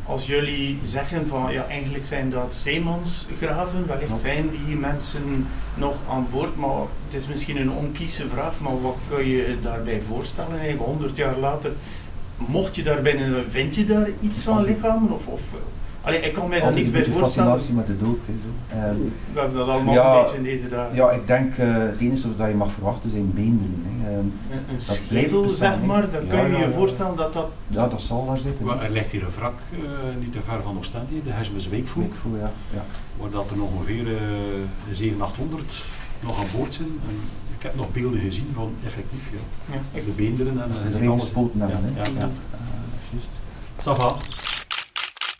Als 0.05 0.25
jullie 0.25 0.79
zeggen 0.85 1.27
van 1.27 1.51
ja, 1.51 1.65
eigenlijk 1.65 2.05
zijn 2.05 2.29
dat 2.29 2.55
zeemansgraven, 2.61 3.87
wellicht 3.87 4.19
zijn 4.19 4.49
die 4.65 4.75
mensen 4.75 5.47
nog 5.73 5.95
aan 6.09 6.27
boord, 6.31 6.55
maar 6.55 6.81
het 7.09 7.21
is 7.21 7.27
misschien 7.27 7.57
een 7.57 7.71
onkieze 7.71 8.27
vraag, 8.33 8.59
maar 8.59 8.81
wat 8.81 8.97
kun 9.09 9.27
je 9.27 9.57
daarbij 9.61 10.01
voorstellen? 10.07 10.51
Eigenlijk 10.59 10.83
100 10.83 11.15
jaar 11.15 11.37
later, 11.37 11.71
mocht 12.47 12.75
je 12.75 12.83
daar 12.83 13.01
binnen, 13.01 13.45
vind 13.49 13.75
je 13.75 13.85
daar 13.85 14.09
iets 14.21 14.37
van 14.37 14.63
lichamen? 14.63 15.11
Of, 15.11 15.27
of 15.27 15.41
Allee, 16.03 16.19
ik 16.19 16.33
kan 16.33 16.49
mij 16.49 16.59
daar 16.59 16.73
niks 16.73 16.89
bij 16.89 17.05
voorstellen. 17.05 17.51
fascinatie 17.51 17.73
met 17.73 17.87
de 17.87 17.97
dood. 17.97 18.19
Hè, 18.25 18.33
zo. 18.43 18.89
Um, 18.89 19.13
We 19.33 19.39
hebben 19.39 19.57
dat 19.57 19.67
allemaal 19.67 19.93
ja, 19.93 20.15
een 20.15 20.23
beetje 20.23 20.37
in 20.37 20.43
deze 20.43 20.69
dagen. 20.69 20.95
Ja, 20.95 21.11
ik 21.11 21.27
denk 21.27 21.57
uh, 21.57 21.77
het 21.77 21.99
enige 21.99 22.35
wat 22.35 22.47
je 22.47 22.53
mag 22.53 22.71
verwachten 22.71 23.09
zijn 23.09 23.31
beenderen. 23.33 23.83
Hè. 23.85 24.17
Um, 24.17 24.33
een 24.51 24.75
een 24.75 24.81
schedel, 24.81 25.49
zeg 25.49 25.81
maar, 25.85 26.11
dan 26.11 26.27
kun 26.27 26.37
je 26.37 26.57
je 26.57 26.57
ja, 26.57 26.71
voorstellen 26.71 27.15
dat 27.15 27.33
dat... 27.33 27.47
Ja, 27.67 27.87
dat 27.87 28.01
zal 28.01 28.25
daar 28.25 28.37
zitten. 28.37 28.65
Maar 28.65 28.83
er 28.83 28.91
ligt 28.91 29.11
hier 29.11 29.23
een 29.23 29.31
wrak, 29.37 29.59
uh, 29.71 29.79
niet 30.19 30.31
te 30.31 30.41
ver 30.41 30.61
van 30.63 30.77
Oostende, 30.77 31.23
de 31.23 31.31
Hesmes 31.31 31.67
Weekvoer. 31.67 32.03
Weekvoer 32.03 32.37
ja. 32.37 32.51
ja. 32.73 32.83
Waar 33.17 33.29
dat 33.29 33.45
er 33.51 33.61
ongeveer 33.61 34.07
uh, 34.07 34.17
700, 34.91 35.31
800 35.31 35.83
nog 36.19 36.39
aan 36.39 36.45
boord 36.55 36.73
zijn. 36.73 36.89
En 37.07 37.15
ik 37.61 37.67
heb 37.67 37.75
nog 37.75 37.91
beelden 37.91 38.19
gezien 38.19 38.51
van 38.53 38.73
effectief, 38.85 39.31
ja. 39.31 39.79
ja. 39.93 40.05
de 40.05 40.11
beenderen 40.11 40.63
en... 40.63 40.73
Ze 40.75 40.91
zijn 40.91 41.09
alles 41.09 41.29
poten 41.29 41.59
hebben, 41.59 41.93
hè. 41.93 42.01
Ja, 42.01 42.09
ja. 42.19 42.29
Ça 43.83 43.95
va. 43.95 44.15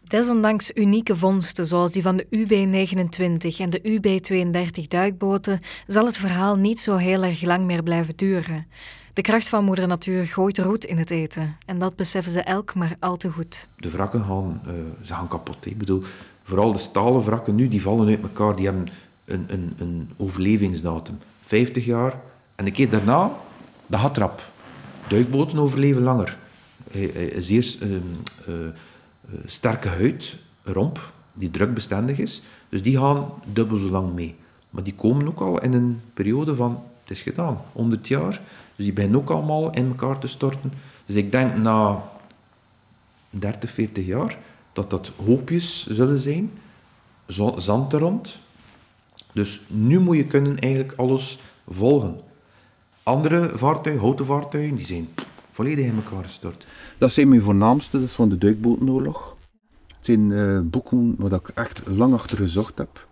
Desondanks 0.04 0.72
unieke 0.74 1.16
vondsten 1.16 1.68
zoals 1.68 1.92
die 1.92 2.02
van 2.02 2.18
de 2.18 2.28
UB-29 2.30 3.58
en 3.58 3.70
de 3.70 3.82
UB-32 3.84 4.88
duikboten 4.88 5.60
zal 5.88 6.06
het 6.06 6.18
verhaal 6.18 6.56
niet 6.56 6.82
zo 6.82 6.96
heel 6.96 7.24
erg 7.24 7.42
lang 7.42 7.66
meer 7.66 7.84
blijven 7.84 8.16
duren. 8.16 8.68
De 9.14 9.22
kracht 9.22 9.50
van 9.50 9.64
moeder 9.64 9.88
natuur 9.88 10.26
gooit 10.26 10.58
roet 10.58 10.86
in 10.86 10.98
het 10.98 11.10
eten 11.10 11.56
en 11.66 11.80
dat 11.80 11.96
beseffen 11.96 12.32
ze 12.32 12.42
elk 12.42 12.76
maar 12.76 12.96
al 13.00 13.18
te 13.18 13.32
goed. 13.32 13.68
De 13.78 13.90
wrakken 13.90 14.24
gaan, 14.26 14.62
uh, 14.68 14.74
ze 15.02 15.14
gaan 15.14 15.28
kapot. 15.28 15.66
Ik 15.66 15.78
bedoel, 15.78 16.04
vooral 16.44 16.72
de 16.74 16.80
stalen 16.80 17.24
wrakken 17.24 17.56
nu, 17.56 17.68
die 17.68 17.82
vallen 17.82 18.08
uit 18.08 18.22
elkaar, 18.22 18.56
die 18.56 18.66
hebben 18.66 18.88
een, 19.26 19.46
een, 19.48 19.74
een 19.78 20.10
overlevingsdatum. 20.18 21.18
50 21.52 21.86
jaar 21.86 22.20
en 22.56 22.66
een 22.66 22.72
keer 22.72 22.90
daarna, 22.90 23.32
de 23.86 23.96
hatrap. 23.96 24.42
Duikboten 25.08 25.58
overleven 25.58 26.02
langer. 26.02 26.38
Hij 26.92 27.04
is 27.04 27.50
eerst... 27.50 27.82
Uh, 27.82 27.90
uh, 28.50 28.56
sterke 29.46 29.88
huid, 29.88 30.36
romp, 30.64 31.12
die 31.34 31.52
drukbestendig 31.52 32.18
is. 32.18 32.42
Dus 32.70 32.82
die 32.82 32.98
gaan 32.98 33.30
dubbel 33.46 33.78
zo 33.78 33.90
lang 33.90 34.14
mee. 34.14 34.36
Maar 34.70 34.84
die 34.84 34.96
komen 34.96 35.28
ook 35.28 35.40
al 35.40 35.62
in 35.62 35.74
een 35.74 36.02
periode 36.14 36.56
van, 36.56 36.84
het 37.02 37.12
is 37.12 37.22
gedaan, 37.22 37.62
100 37.72 38.08
jaar. 38.08 38.42
Dus 38.76 38.86
die 38.86 38.94
beginnen 38.94 39.20
ook 39.20 39.30
allemaal 39.30 39.72
in 39.72 39.88
elkaar 39.88 40.20
te 40.20 40.28
storten. 40.28 40.74
Dus 41.06 41.16
ik 41.16 41.32
denk 41.32 41.56
na 41.56 42.04
30, 43.30 43.72
40 43.72 44.06
jaar 44.06 44.38
dat 44.74 44.90
dat 44.90 45.12
hoopjes 45.26 45.88
zullen 45.90 46.20
zijn. 46.20 46.52
Zand 47.58 47.94
er 47.94 48.00
rond. 48.00 48.40
Dus 49.34 49.62
nu 49.68 50.00
moet 50.00 50.16
je 50.16 50.26
kunnen 50.26 50.58
eigenlijk 50.58 50.94
alles 50.98 51.40
volgen. 51.68 52.20
Andere 53.04 53.58
vaartuigen, 53.58 54.04
houten 54.04 54.26
vaartuigen, 54.26 54.76
die 54.76 54.86
zijn 54.86 55.08
volledig 55.52 55.86
in 55.86 55.96
elkaar 55.96 56.24
gestort. 56.24 56.68
Dat 56.98 57.14
zijn 57.14 57.30
mijn 57.30 57.42
voornaamste, 57.42 58.00
dat 58.00 58.08
is 58.08 58.14
van 58.14 58.30
de 58.30 58.38
duikbotenoorlog. 58.38 59.38
Het 59.88 60.06
zijn 60.06 60.30
uh, 60.30 60.60
boeken 60.64 61.16
waar 61.18 61.34
ik 61.34 61.48
echt 61.48 61.82
lang 61.88 62.14
achter 62.14 62.38
gezocht 62.38 62.78
heb, 62.78 63.08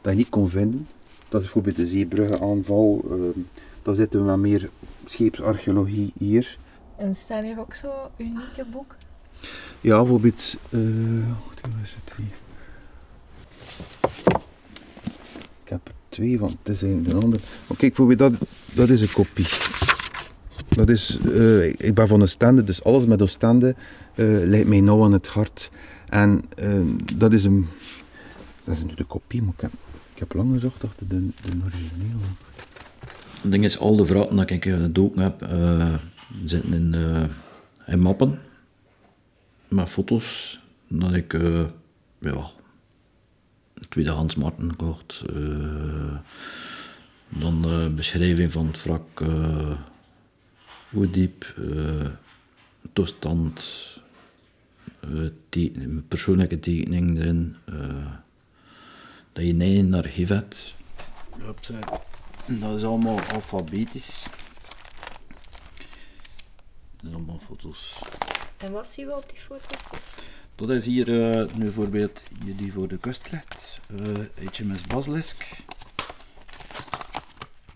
dat 0.00 0.12
je 0.12 0.18
niet 0.18 0.28
kon 0.28 0.50
vinden. 0.50 0.88
Dat 1.28 1.40
is 1.40 1.46
bijvoorbeeld 1.46 1.76
de 1.76 1.86
Zeebruggenaanval. 1.86 3.04
Uh, 3.10 3.42
daar 3.82 3.94
zitten 3.94 4.20
we 4.20 4.26
met 4.26 4.38
meer 4.38 4.70
scheepsarcheologie 5.04 6.12
hier. 6.18 6.58
En 6.96 7.14
staan 7.14 7.44
hier 7.44 7.60
ook 7.60 7.74
zo 7.74 8.10
unieke 8.16 8.64
boeken? 8.72 8.96
Ja, 9.80 9.98
bijvoorbeeld... 9.98 10.56
Uh, 10.70 11.26
wat 11.50 11.70
is 11.82 11.96
het 12.04 12.12
hier? 12.16 12.34
Ik 15.70 15.76
heb 15.76 15.88
er 15.88 15.94
twee 16.08 16.38
van, 16.38 16.56
het 16.62 16.68
is 16.74 16.82
een 16.82 17.06
andere. 17.14 17.42
Maar 17.66 17.76
kijk, 17.76 17.94
bijvoorbeeld 17.94 18.18
dat, 18.18 18.48
dat 18.74 18.88
is 18.88 19.00
een 19.00 19.12
kopie. 19.12 19.46
Dat 20.68 20.88
is, 20.88 21.18
uh, 21.24 21.64
ik 21.66 21.94
ben 21.94 22.08
van 22.08 22.22
Oostende, 22.22 22.64
dus 22.64 22.84
alles 22.84 23.06
met 23.06 23.22
Oostende 23.22 23.74
uh, 24.14 24.48
lijkt 24.48 24.68
mij 24.68 24.80
nauw 24.80 25.04
aan 25.04 25.12
het 25.12 25.26
hart. 25.26 25.70
En 26.08 26.44
uh, 26.62 26.80
dat 27.16 27.32
is 27.32 27.44
een, 27.44 27.66
dat 28.64 28.76
is 28.76 28.96
de 28.96 29.04
kopie, 29.04 29.42
maar 29.42 29.54
ik 30.14 30.18
heb, 30.18 30.32
lang 30.32 30.52
gezocht 30.52 30.84
achter 30.84 31.08
de, 31.08 31.28
de 31.42 31.50
origineel. 31.64 32.18
Het 33.40 33.50
ding 33.50 33.64
is, 33.64 33.78
al 33.78 33.96
de 33.96 34.04
vragen 34.04 34.36
dat 34.36 34.50
ik 34.50 34.64
gedoken 34.64 35.22
heb, 35.22 35.48
zitten 36.44 36.72
in, 36.72 36.94
in 37.86 38.00
mappen 38.00 38.38
met 39.68 39.88
foto's 39.88 40.60
dat 40.88 41.14
ik 41.14 41.32
ja, 42.18 42.50
tweedehands 43.88 44.34
marten 44.34 44.76
kocht. 44.76 45.22
dan 47.28 47.94
beschrijving 47.94 48.52
van 48.52 48.66
het 48.66 48.82
wrak 48.82 49.22
hoe 50.90 51.10
diep, 51.10 51.54
uh, 51.58 52.06
toestand, 52.92 53.68
uh, 55.08 55.30
teken, 55.48 56.04
persoonlijke 56.08 56.58
tekening 56.58 57.18
erin, 57.18 57.56
uh, 57.68 58.06
dat 59.32 59.44
je 59.44 59.52
nee 59.52 59.82
naar 59.82 60.04
geeft. 60.04 60.74
Dat 62.46 62.74
is 62.76 62.84
allemaal 62.84 63.20
alfabetisch. 63.20 64.26
Dat 66.90 67.00
zijn 67.00 67.14
allemaal 67.14 67.40
foto's. 67.46 68.02
En 68.56 68.72
wat 68.72 68.88
zien 68.88 69.06
we 69.06 69.16
op 69.16 69.30
die 69.30 69.38
foto's? 69.38 70.14
Dat 70.66 70.70
is 70.70 70.86
hier 70.86 71.08
uh, 71.08 71.46
nu 71.56 71.64
bijvoorbeeld 71.64 72.22
die 72.56 72.72
voor 72.72 72.88
de 72.88 72.98
kust 72.98 73.30
ligt. 73.32 73.80
Uh, 73.90 74.48
HMS 74.52 74.80
Basilisk. 74.86 75.62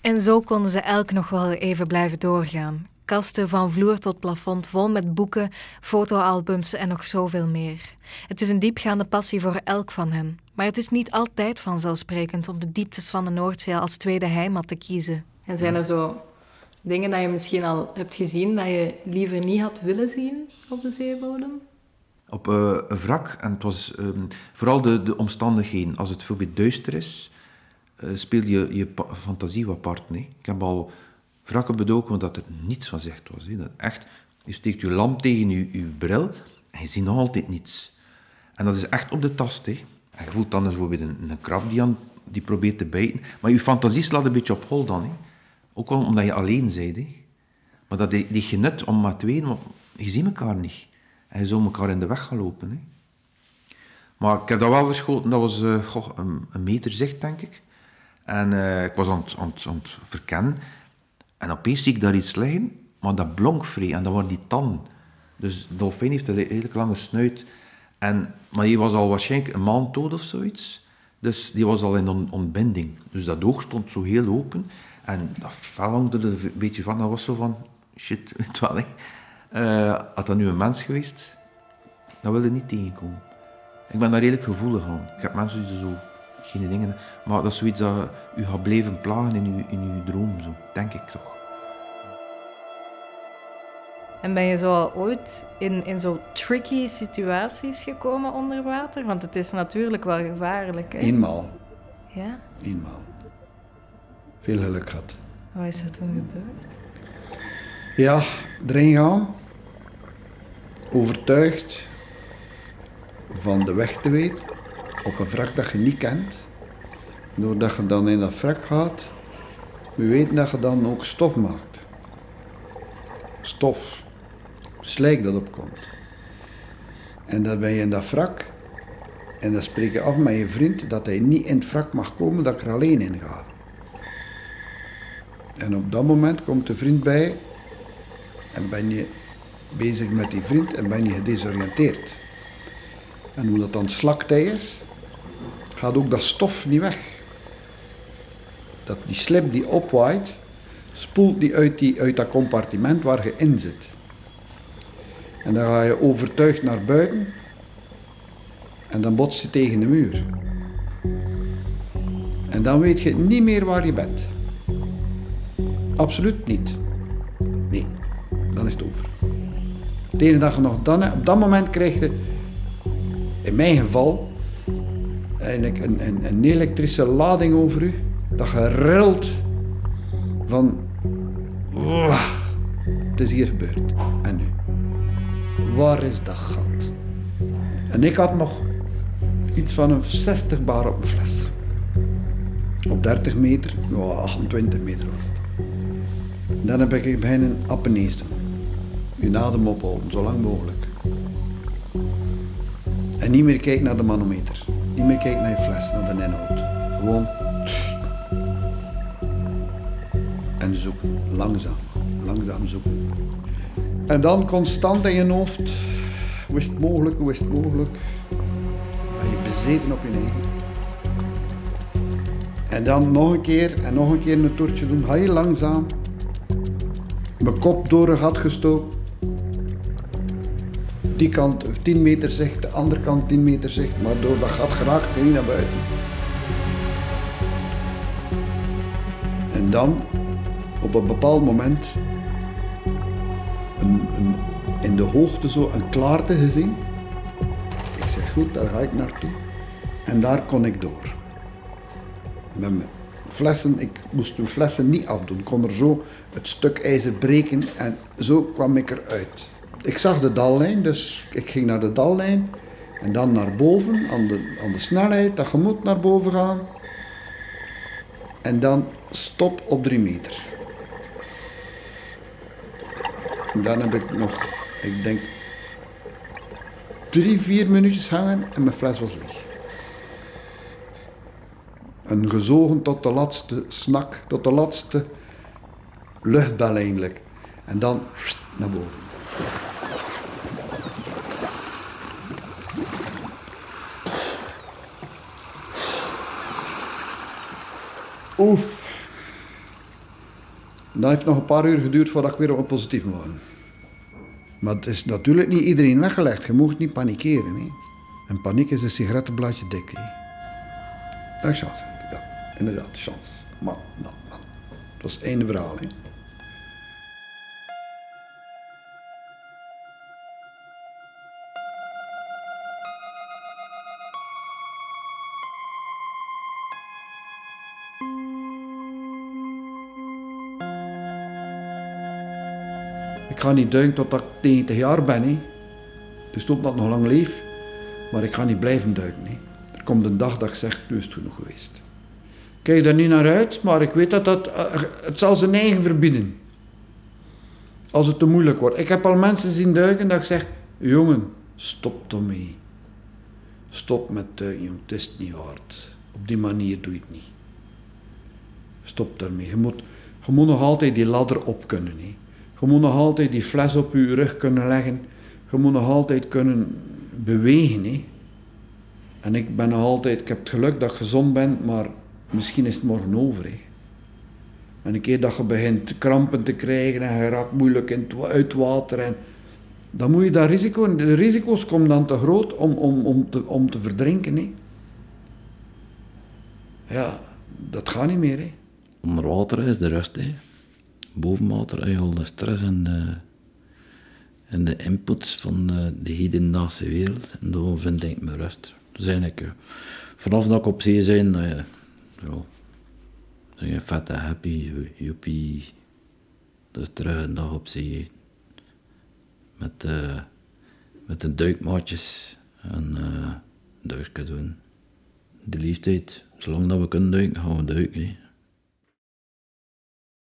En 0.00 0.20
zo 0.20 0.40
konden 0.40 0.70
ze 0.70 0.80
elk 0.80 1.12
nog 1.12 1.28
wel 1.28 1.50
even 1.50 1.86
blijven 1.86 2.18
doorgaan. 2.18 2.86
Kasten 3.04 3.48
van 3.48 3.72
vloer 3.72 3.98
tot 3.98 4.20
plafond 4.20 4.66
vol 4.66 4.90
met 4.90 5.14
boeken, 5.14 5.50
fotoalbums 5.80 6.74
en 6.74 6.88
nog 6.88 7.04
zoveel 7.04 7.46
meer. 7.46 7.94
Het 8.26 8.40
is 8.40 8.50
een 8.50 8.58
diepgaande 8.58 9.04
passie 9.04 9.40
voor 9.40 9.60
elk 9.64 9.90
van 9.90 10.12
hen. 10.12 10.38
Maar 10.54 10.66
het 10.66 10.78
is 10.78 10.88
niet 10.88 11.10
altijd 11.10 11.60
vanzelfsprekend 11.60 12.48
om 12.48 12.58
de 12.58 12.72
dieptes 12.72 13.10
van 13.10 13.24
de 13.24 13.30
Noordzee 13.30 13.76
als 13.76 13.96
tweede 13.96 14.26
heimat 14.26 14.66
te 14.66 14.76
kiezen. 14.76 15.24
En 15.44 15.58
zijn 15.58 15.74
er 15.74 15.84
zo 15.84 16.22
dingen 16.80 17.10
dat 17.10 17.20
je 17.20 17.28
misschien 17.28 17.64
al 17.64 17.90
hebt 17.94 18.14
gezien 18.14 18.56
dat 18.56 18.66
je 18.66 18.94
liever 19.04 19.44
niet 19.44 19.60
had 19.60 19.80
willen 19.80 20.08
zien 20.08 20.50
op 20.68 20.82
de 20.82 20.90
zeebodem? 20.90 21.60
Op 22.34 22.48
uh, 22.48 22.78
een 22.88 22.98
wrak, 22.98 23.36
en 23.40 23.52
het 23.52 23.62
was 23.62 23.98
um, 23.98 24.28
vooral 24.52 24.80
de, 24.80 25.02
de 25.02 25.16
omstandigheden. 25.16 25.96
Als 25.96 26.08
het 26.08 26.18
bijvoorbeeld 26.18 26.56
duister 26.56 26.94
is, 26.94 27.30
uh, 28.04 28.10
speel 28.14 28.42
je 28.42 28.68
je 28.72 28.88
fantasie 29.12 29.66
wat 29.66 29.76
apart. 29.76 30.10
Nee? 30.10 30.28
Ik 30.38 30.46
heb 30.46 30.62
al 30.62 30.90
wrakken 31.44 31.76
bedoken, 31.76 32.12
omdat 32.12 32.36
er 32.36 32.42
niets 32.60 32.88
van 32.88 33.00
zicht 33.00 33.28
was. 33.34 33.46
Dat 33.48 33.70
echt, 33.76 34.06
je 34.42 34.52
steekt 34.52 34.80
je 34.80 34.90
lamp 34.90 35.22
tegen 35.22 35.50
je, 35.50 35.68
je 35.72 35.84
bril 35.98 36.30
en 36.70 36.80
je 36.80 36.86
ziet 36.86 37.04
nog 37.04 37.16
altijd 37.16 37.48
niets. 37.48 37.92
En 38.54 38.64
dat 38.64 38.76
is 38.76 38.88
echt 38.88 39.12
op 39.12 39.22
de 39.22 39.34
tast. 39.34 39.66
Hè. 39.66 39.84
En 40.10 40.24
je 40.24 40.30
voelt 40.30 40.50
dan 40.50 40.62
bijvoorbeeld 40.62 41.00
een, 41.00 41.30
een 41.30 41.40
krab 41.40 41.70
die, 41.70 41.82
aan, 41.82 41.98
die 42.24 42.42
probeert 42.42 42.78
te 42.78 42.86
bijten. 42.86 43.20
Maar 43.40 43.50
je 43.50 43.60
fantasie 43.60 44.02
slaat 44.02 44.24
een 44.24 44.32
beetje 44.32 44.52
op 44.52 44.64
hol 44.68 44.84
dan. 44.84 45.02
Hè. 45.02 45.10
Ook 45.72 45.88
al 45.88 46.04
omdat 46.04 46.24
je 46.24 46.32
alleen 46.32 46.72
bent. 46.74 47.08
Maar 47.88 47.98
dat 47.98 48.10
die, 48.10 48.26
die 48.30 48.42
genut 48.42 48.84
om 48.84 49.00
maar 49.00 49.16
weten, 49.18 49.48
want 49.48 49.60
je 49.96 50.08
ziet 50.08 50.24
elkaar 50.24 50.56
niet. 50.56 50.86
Je 51.38 51.46
zou 51.46 51.64
elkaar 51.64 51.90
in 51.90 52.00
de 52.00 52.06
weg 52.06 52.22
gaan 52.22 52.38
lopen. 52.38 52.70
Hè. 52.70 52.78
Maar 54.16 54.42
ik 54.42 54.48
heb 54.48 54.58
dat 54.58 54.68
wel 54.68 54.86
verschoten, 54.86 55.30
dat 55.30 55.40
was 55.40 55.62
goh, 55.86 56.08
een, 56.16 56.46
een, 56.52 56.62
meter 56.62 56.90
zicht, 56.90 57.20
denk 57.20 57.40
ik. 57.40 57.62
En 58.24 58.52
uh, 58.52 58.84
ik 58.84 58.92
was 58.94 59.08
aan 59.08 59.22
het, 59.24 59.36
aan, 59.38 59.52
aan 59.66 59.82
verkennen. 60.04 60.56
En 61.38 61.50
opeens 61.50 61.82
zie 61.82 61.94
ik 61.94 62.00
daar 62.00 62.14
iets 62.14 62.34
liggen, 62.34 62.80
maar 63.00 63.14
dat 63.14 63.34
blonk 63.34 63.64
vrij 63.64 63.92
en 63.92 64.02
dat 64.02 64.12
waren 64.12 64.28
die 64.28 64.46
tanden. 64.46 64.80
Dus 65.36 65.66
de 65.68 65.76
dolfijn 65.76 66.10
heeft 66.10 66.28
een 66.28 66.34
redelijk 66.34 66.74
lange 66.74 66.94
snuit. 66.94 67.44
En, 67.98 68.34
maar 68.48 68.64
die 68.64 68.78
was 68.78 68.92
al 68.92 69.08
waarschijnlijk 69.08 69.54
een 69.54 69.62
maand 69.62 69.94
dood 69.94 70.12
of 70.12 70.22
zoiets. 70.22 70.86
Dus 71.18 71.52
die 71.52 71.66
was 71.66 71.82
al 71.82 71.96
in 71.96 72.08
on 72.08 72.28
ontbinding. 72.30 72.98
Dus 73.10 73.24
dat 73.24 73.44
oog 73.44 73.62
stond 73.62 73.90
zo 73.90 74.02
heel 74.02 74.26
open. 74.26 74.70
En 75.04 75.34
dat 75.38 75.52
hangde 75.76 76.18
er 76.18 76.24
een 76.24 76.52
beetje 76.54 76.82
van. 76.82 76.98
Dat 76.98 77.08
was 77.08 77.24
zo 77.24 77.34
van, 77.34 77.56
shit, 77.96 78.32
weet 78.36 78.58
wel. 78.58 78.76
Hè. 78.76 78.84
Uh, 79.56 80.00
had 80.14 80.26
dat 80.26 80.36
nu 80.36 80.48
een 80.48 80.56
mens 80.56 80.82
geweest, 80.82 81.36
dan 82.20 82.32
wil 82.32 82.42
je 82.42 82.50
niet 82.50 82.68
tegenkomen. 82.68 83.22
Ik 83.88 83.98
ben 83.98 84.10
daar 84.10 84.20
redelijk 84.20 84.44
gevoelig 84.44 84.84
aan. 84.84 85.08
Ik 85.16 85.22
heb 85.22 85.34
mensen 85.34 85.66
die 85.66 85.78
zo 85.78 85.92
geen 86.42 86.68
dingen... 86.68 86.96
Maar 87.24 87.42
dat 87.42 87.52
is 87.52 87.58
zoiets 87.58 87.78
dat 87.78 88.10
u 88.36 88.44
gaat 88.44 88.62
blijven 88.62 89.00
plagen 89.00 89.34
in 89.34 89.44
uw, 89.46 89.64
in 89.68 89.90
uw 89.90 90.04
droom, 90.04 90.40
zo, 90.42 90.54
denk 90.72 90.92
ik 90.92 91.08
toch. 91.10 91.32
En 94.22 94.34
ben 94.34 94.42
je 94.42 94.56
zo 94.56 94.92
ooit 94.94 95.46
in, 95.58 95.86
in 95.86 96.00
zo 96.00 96.20
tricky 96.32 96.86
situaties 96.86 97.82
gekomen 97.82 98.32
onder 98.32 98.62
water? 98.62 99.04
Want 99.04 99.22
het 99.22 99.36
is 99.36 99.50
natuurlijk 99.50 100.04
wel 100.04 100.18
gevaarlijk. 100.18 100.92
Hè? 100.92 100.98
Eenmaal. 100.98 101.48
Ja? 102.06 102.38
Eenmaal. 102.62 103.02
Veel 104.40 104.58
geluk 104.58 104.90
gehad. 104.90 105.16
Wat 105.52 105.66
is 105.66 105.80
er 105.80 105.90
toen 105.90 106.08
gebeurd? 106.14 106.72
Ja, 107.96 108.20
erin 108.66 108.96
gaan. 108.96 109.34
Overtuigd 110.94 111.88
van 113.30 113.64
de 113.64 113.74
weg 113.74 113.92
te 113.92 114.10
weten. 114.10 114.38
Op 115.04 115.18
een 115.18 115.28
wrak 115.28 115.56
dat 115.56 115.70
je 115.70 115.78
niet 115.78 115.96
kent. 115.96 116.36
Doordat 117.34 117.76
je 117.76 117.86
dan 117.86 118.08
in 118.08 118.18
dat 118.20 118.40
wrak 118.40 118.64
gaat, 118.64 119.10
we 119.94 120.06
weten 120.06 120.34
dat 120.34 120.50
je 120.50 120.58
dan 120.58 120.86
ook 120.86 121.04
stof 121.04 121.36
maakt. 121.36 121.86
Stof 123.40 124.04
slijk 124.80 125.22
dat 125.22 125.34
opkomt. 125.34 125.78
En 127.26 127.42
dan 127.42 127.60
ben 127.60 127.70
je 127.70 127.80
in 127.80 127.90
dat 127.90 128.10
wrak 128.10 128.44
en 129.40 129.52
dan 129.52 129.62
spreek 129.62 129.92
je 129.92 130.00
af 130.00 130.16
met 130.16 130.36
je 130.36 130.48
vriend 130.48 130.90
dat 130.90 131.06
hij 131.06 131.18
niet 131.18 131.46
in 131.46 131.58
het 131.58 131.70
wrak 131.70 131.92
mag 131.92 132.16
komen, 132.16 132.44
dat 132.44 132.54
ik 132.54 132.66
er 132.66 132.72
alleen 132.72 133.00
in 133.00 133.20
ga. 133.20 133.44
En 135.56 135.76
op 135.76 135.92
dat 135.92 136.04
moment 136.04 136.44
komt 136.44 136.66
de 136.66 136.76
vriend 136.76 137.02
bij 137.02 137.36
en 138.52 138.68
ben 138.68 138.90
je 138.90 139.06
bezig 139.76 140.10
met 140.10 140.30
die 140.30 140.42
vriend 140.42 140.74
en 140.74 140.88
ben 140.88 141.04
je 141.04 141.10
gedesoriënteerd. 141.10 142.16
En 143.34 143.48
omdat 143.48 143.72
dan 143.72 143.88
slaktij 143.88 144.42
is, 144.42 144.82
gaat 145.74 145.96
ook 145.96 146.10
dat 146.10 146.22
stof 146.22 146.66
niet 146.66 146.80
weg. 146.80 146.98
Dat 148.84 148.98
die 149.06 149.16
slip 149.16 149.52
die 149.52 149.66
opwaait, 149.66 150.38
spoelt 150.92 151.40
die 151.40 151.54
uit, 151.54 151.78
die 151.78 152.00
uit 152.00 152.16
dat 152.16 152.28
compartiment 152.28 153.02
waar 153.02 153.24
je 153.24 153.34
in 153.36 153.58
zit. 153.58 153.88
En 155.44 155.54
dan 155.54 155.64
ga 155.64 155.82
je 155.82 156.02
overtuigd 156.02 156.62
naar 156.62 156.84
buiten 156.84 157.26
en 158.88 159.00
dan 159.00 159.14
bots 159.14 159.42
je 159.42 159.50
tegen 159.50 159.80
de 159.80 159.86
muur. 159.86 160.24
En 162.50 162.62
dan 162.62 162.80
weet 162.80 163.00
je 163.00 163.16
niet 163.16 163.42
meer 163.42 163.64
waar 163.64 163.86
je 163.86 163.92
bent. 163.92 164.20
Absoluut 165.96 166.46
niet. 166.46 166.70
Nee, 167.70 167.86
dan 168.54 168.66
is 168.66 168.72
het 168.72 168.84
over. 168.84 169.03
Het 170.14 170.22
ene 170.22 170.50
je 170.54 170.60
nog 170.60 170.82
dan, 170.82 171.02
op 171.12 171.26
dat 171.26 171.38
moment 171.38 171.70
krijg 171.70 171.98
je, 171.98 172.10
in 173.42 173.54
mijn 173.54 173.76
geval, 173.76 174.32
een, 175.38 175.64
een, 175.82 176.24
een 176.26 176.44
elektrische 176.44 177.06
lading 177.06 177.54
over 177.54 177.82
u, 177.82 177.94
dat 178.28 178.50
je 178.50 178.68
rilt 178.68 179.26
van, 180.46 180.78
het 183.10 183.20
is 183.20 183.32
hier 183.32 183.46
gebeurd. 183.46 183.92
En 184.22 184.36
nu? 184.36 184.44
waar 185.74 186.02
is 186.02 186.22
dat 186.22 186.36
gat? 186.36 186.92
En 187.90 188.02
ik 188.02 188.14
had 188.14 188.36
nog 188.36 188.60
iets 189.54 189.72
van 189.72 189.90
een 189.90 190.02
60 190.02 190.64
bar 190.64 190.88
op 190.88 190.98
mijn 190.98 191.10
fles. 191.10 191.48
Op 192.90 193.02
30 193.02 193.36
meter, 193.36 193.74
ja, 193.90 193.96
28 193.96 194.80
meter 194.80 195.06
was 195.14 195.24
het. 195.24 195.40
Dan 196.62 196.80
heb 196.80 196.92
ik 196.92 197.20
beginnen 197.20 197.56
apnees 197.66 198.16
doen. 198.16 198.43
Je 199.30 199.38
adem 199.38 199.66
ophouden, 199.66 200.10
zo 200.10 200.22
lang 200.22 200.42
mogelijk. 200.42 200.86
En 203.18 203.30
niet 203.30 203.44
meer 203.44 203.60
kijken 203.60 203.84
naar 203.84 203.96
de 203.96 204.02
manometer. 204.02 204.64
Niet 204.94 205.04
meer 205.04 205.16
kijken 205.16 205.42
naar 205.42 205.50
je 205.50 205.56
fles, 205.56 205.92
naar 205.92 206.16
de 206.16 206.22
inhoud. 206.22 206.60
Gewoon. 206.98 207.26
En 210.58 210.74
zoeken. 210.74 211.18
Langzaam. 211.36 211.76
Langzaam 212.24 212.66
zoeken. 212.66 213.10
En 214.06 214.20
dan 214.20 214.46
constant 214.46 215.06
in 215.06 215.14
je 215.14 215.32
hoofd, 215.32 215.70
het 216.54 216.78
mogelijk, 216.80 217.16
het 217.26 217.52
mogelijk? 217.52 217.90
Ben 219.18 219.30
je 219.30 219.36
bezeten 219.44 219.92
op 219.92 219.98
je 220.02 220.18
eigen. 220.18 220.40
En 222.70 222.84
dan 222.84 223.12
nog 223.12 223.32
een 223.32 223.40
keer 223.40 223.84
en 223.84 223.94
nog 223.94 224.10
een 224.10 224.20
keer 224.20 224.44
een 224.44 224.54
toertje 224.54 224.86
doen, 224.86 225.04
heel 225.10 225.32
langzaam. 225.32 225.86
Mijn 227.38 227.58
kop 227.58 227.88
door 227.88 228.08
een 228.08 228.18
gat 228.18 228.38
gestoken. 228.38 228.93
Die 231.16 231.28
kant 231.28 231.84
10 231.84 232.02
meter 232.02 232.30
zicht, 232.30 232.62
de 232.62 232.68
andere 232.68 233.00
kant 233.00 233.28
10 233.28 233.44
meter 233.44 233.70
zicht, 233.70 234.02
maar 234.02 234.20
door 234.20 234.38
dat 234.38 234.48
gat 234.48 234.72
geraakt 234.72 235.22
niet 235.22 235.32
naar 235.32 235.44
buiten. 235.44 235.78
En 239.52 239.70
dan, 239.70 240.00
op 240.82 240.94
een 240.94 241.06
bepaald 241.06 241.44
moment, 241.44 241.96
een, 243.78 244.34
in 244.82 244.96
de 244.96 245.02
hoogte 245.02 245.48
zo 245.48 245.70
een 245.74 245.88
klaarte 245.90 246.34
gezien. 246.34 246.76
Ik 247.96 248.06
zeg 248.06 248.32
goed, 248.32 248.54
daar 248.54 248.68
ga 248.68 248.78
ik 248.78 248.92
naartoe. 248.92 249.30
En 250.04 250.20
daar 250.20 250.42
kon 250.46 250.64
ik 250.64 250.80
door. 250.80 251.14
Met 252.52 252.70
mijn 252.70 252.88
flessen, 253.28 253.78
ik 253.78 254.00
moest 254.10 254.36
mijn 254.36 254.48
flessen 254.48 254.90
niet 254.90 255.06
afdoen. 255.06 255.38
Ik 255.38 255.44
kon 255.44 255.64
er 255.64 255.72
zo 255.74 256.02
het 256.32 256.48
stuk 256.48 256.78
ijzer 256.78 257.12
breken 257.12 257.62
en 257.76 257.96
zo 258.18 258.42
kwam 258.42 258.76
ik 258.76 258.90
eruit. 258.90 259.52
Ik 259.84 259.98
zag 259.98 260.20
de 260.20 260.32
dallijn, 260.32 260.82
dus 260.82 261.28
ik 261.32 261.50
ging 261.50 261.66
naar 261.66 261.80
de 261.80 261.92
dallijn. 261.92 262.50
En 263.00 263.12
dan 263.12 263.32
naar 263.32 263.56
boven, 263.56 264.08
aan 264.10 264.26
de, 264.26 264.58
aan 264.62 264.72
de 264.72 264.78
snelheid, 264.78 265.36
dat 265.36 265.50
je 265.50 265.58
moet 265.58 265.84
naar 265.84 266.00
boven 266.00 266.32
gaan. 266.32 266.60
En 268.42 268.60
dan 268.60 268.86
stop 269.10 269.62
op 269.68 269.82
drie 269.82 269.98
meter. 269.98 270.42
Dan 273.54 273.80
heb 273.80 273.94
ik 273.94 274.16
nog, 274.16 274.42
ik 274.82 275.02
denk, 275.02 275.20
drie, 277.10 277.40
vier 277.40 277.70
minuutjes 277.70 278.08
hangen 278.08 278.48
en 278.54 278.62
mijn 278.62 278.76
fles 278.76 279.00
was 279.00 279.14
leeg. 279.14 279.44
Een 282.04 282.30
gezogen 282.30 282.82
tot 282.82 283.02
de 283.02 283.12
laatste 283.12 283.64
snak, 283.68 284.20
tot 284.28 284.44
de 284.44 284.52
laatste 284.52 285.04
luchtbel 286.22 286.76
eindelijk. 286.76 287.20
En 287.64 287.78
dan 287.78 288.02
naar 288.56 288.70
boven. 288.70 289.02
Oef. 298.38 298.92
Dat 300.92 301.10
heeft 301.10 301.24
nog 301.24 301.36
een 301.36 301.44
paar 301.44 301.66
uur 301.66 301.78
geduurd 301.80 302.08
voordat 302.08 302.32
ik 302.32 302.38
weer 302.38 302.52
op 302.52 302.58
een 302.58 302.66
positief 302.66 303.04
was. 303.04 303.26
Maar 304.58 304.74
het 304.74 304.86
is 304.86 305.04
natuurlijk 305.04 305.48
niet 305.48 305.60
iedereen 305.60 306.00
weggelegd. 306.00 306.44
Je 306.44 306.52
moet 306.52 306.78
niet 306.78 306.92
panikeren. 306.92 307.54
Hè. 307.54 307.68
En 308.28 308.40
paniek 308.40 308.70
is 308.70 308.82
een 308.82 308.90
sigarettenbladje 308.90 309.68
dik. 309.68 309.90
Hè. 309.92 310.02
Dat 311.42 311.50
is 311.50 311.58
chance. 311.58 311.84
Ja, 312.10 312.22
inderdaad, 312.58 312.88
chance. 312.92 313.44
Maar, 313.58 313.76
nou, 313.96 314.14
man. 314.28 314.38
Dat 314.98 315.10
is 315.10 315.30
het 315.30 315.46
verhaal. 315.46 315.76
Hè. 315.80 316.03
Ga 333.44 333.52
niet 333.52 333.70
duiken 333.70 333.94
tot 333.94 334.12
ik 334.12 334.22
90 334.42 334.76
jaar 334.76 335.04
ben. 335.04 335.22
Hè. 335.22 335.38
Dus 336.32 336.44
tot 336.44 336.62
dat 336.62 336.72
ik 336.72 336.78
nog 336.80 336.88
lang 336.88 337.06
leef. 337.06 337.42
Maar 338.12 338.24
ik 338.24 338.34
ga 338.34 338.44
niet 338.44 338.60
blijven 338.60 338.94
duiken. 338.94 339.38
Er 339.74 339.82
komt 339.84 340.06
een 340.06 340.16
dag 340.16 340.38
dat 340.38 340.48
ik 340.48 340.54
zeg, 340.54 340.80
nu 340.88 340.96
is 340.96 341.04
het 341.04 341.12
genoeg 341.12 341.34
geweest. 341.34 341.70
Ik 342.58 342.62
kijk 342.62 342.86
er 342.86 342.94
niet 342.94 343.08
naar 343.08 343.26
uit, 343.26 343.62
maar 343.62 343.82
ik 343.82 343.92
weet 343.92 344.10
dat 344.10 344.24
dat... 344.24 344.46
Eh, 344.46 344.82
het 345.02 345.18
zal 345.18 345.36
zijn 345.36 345.54
eigen 345.54 345.82
verbieden. 345.82 346.36
Als 347.90 348.06
het 348.06 348.18
te 348.18 348.26
moeilijk 348.26 348.60
wordt. 348.60 348.78
Ik 348.78 348.88
heb 348.88 349.06
al 349.06 349.14
mensen 349.14 349.52
zien 349.52 349.72
duiken 349.72 350.08
dat 350.08 350.18
ik 350.18 350.24
zeg, 350.24 350.46
jongen, 350.78 351.22
stop 351.56 352.12
ermee. 352.12 352.56
Stop 353.68 354.10
met 354.10 354.26
duiken, 354.34 354.62
jongen. 354.64 354.80
Het 354.82 354.92
is 354.92 355.10
niet 355.18 355.32
waard. 355.32 355.96
Op 356.12 356.28
die 356.28 356.38
manier 356.38 356.80
doe 356.80 356.92
je 356.92 356.98
het 356.98 357.10
niet. 357.10 357.30
Stop 358.84 359.18
daarmee. 359.18 359.46
Je 359.46 359.56
moet, 359.56 359.82
je 360.26 360.32
moet 360.32 360.46
nog 360.46 360.60
altijd 360.60 360.94
die 360.94 361.06
ladder 361.06 361.44
op 361.44 361.66
kunnen. 361.66 362.16
Je 362.60 362.66
moet 362.66 362.80
nog 362.80 362.94
altijd 362.94 363.32
die 363.32 363.42
fles 363.42 363.74
op 363.74 363.92
je 363.92 364.14
rug 364.14 364.36
kunnen 364.36 364.66
leggen. 364.66 365.00
Je 365.50 365.56
moet 365.56 365.72
nog 365.72 365.88
altijd 365.88 366.28
kunnen 366.28 366.76
bewegen. 367.14 367.84
Hè. 367.84 368.04
En 369.20 369.34
ik 369.34 369.56
ben 369.56 369.68
nog 369.68 369.80
altijd, 369.80 370.20
ik 370.20 370.28
heb 370.28 370.38
het 370.38 370.48
geluk 370.48 370.80
dat 370.80 370.90
ik 370.90 370.96
gezond 370.96 371.32
ben, 371.32 371.58
maar 371.64 371.86
misschien 372.30 372.66
is 372.66 372.74
het 372.74 372.84
morgen 372.84 373.14
over. 373.14 373.44
Hè. 373.44 373.60
En 374.82 374.94
een 374.94 375.00
keer 375.00 375.20
dat 375.20 375.36
je 375.36 375.42
begint 375.42 375.98
krampen 375.98 376.42
te 376.42 376.52
krijgen 376.52 377.02
en 377.02 377.22
je 377.22 377.28
raakt 377.28 377.52
moeilijk 377.52 377.90
in 377.90 378.06
het, 378.08 378.30
uit 378.30 378.54
water 378.54 378.98
en 378.98 379.16
dan 379.90 380.10
moet 380.10 380.24
je 380.24 380.30
dat 380.30 380.48
risico... 380.48 380.96
De 380.96 381.14
risico's 381.14 381.66
komen 381.66 381.88
dan 381.88 382.06
te 382.06 382.14
groot 382.14 382.56
om, 382.56 382.72
om, 382.72 383.06
om, 383.06 383.30
te, 383.30 383.46
om 383.46 383.70
te 383.70 383.80
verdrinken. 383.80 384.36
Hè. 384.36 384.52
Ja, 386.86 387.20
dat 387.70 387.88
gaat 387.88 388.06
niet 388.06 388.18
meer. 388.18 388.38
Hè. 388.38 388.52
Onder 389.00 389.26
water 389.26 389.68
is 389.68 389.78
de 389.78 389.88
rust. 389.88 390.16
Hè. 390.16 390.34
Boven 391.14 391.48
water 391.48 391.78
heb 391.78 391.88
je 391.88 391.98
al 391.98 392.14
de 392.14 392.24
stress 392.24 392.62
en, 392.62 392.84
uh, 392.88 393.14
en 394.52 394.64
de 394.64 394.76
inputs 394.76 395.36
van 395.36 395.72
uh, 395.72 395.86
de 396.02 396.12
hedendaagse 396.12 396.88
wereld. 396.88 397.34
En 397.40 397.50
dan 397.50 397.80
vind 397.80 398.02
ik 398.02 398.22
mijn 398.22 398.36
rust. 398.36 398.74
Dus 398.92 399.06
eigenlijk, 399.06 399.40
uh, 399.40 399.50
vanaf 400.16 400.46
dat 400.46 400.58
ik 400.58 400.66
op 400.66 400.82
zee 400.82 401.04
dan 401.04 401.42
je, 401.42 401.64
ja, 402.22 402.44
dan 403.54 403.68
je 403.68 403.80
vet 403.80 404.10
en 404.10 404.20
happy, 404.20 404.72
joepie. 404.96 405.64
Is 406.72 406.90
terug 406.92 407.24
een 407.24 407.34
dag 407.34 407.52
op 407.52 407.68
zee. 407.68 408.10
Met, 409.56 409.84
uh, 409.86 410.20
met 411.06 411.20
de 411.20 411.34
duikmaatjes 411.34 412.36
en 412.62 412.96
uh, 412.98 413.34
duikjes 413.82 414.26
doen. 414.26 414.56
De 415.44 415.58
leeftijd, 415.58 416.24
zolang 416.38 416.66
dat 416.66 416.80
we 416.80 416.88
kunnen 416.88 417.10
duiken, 417.10 417.40
gaan 417.40 417.56
we 417.56 417.64
duiken. 417.64 418.16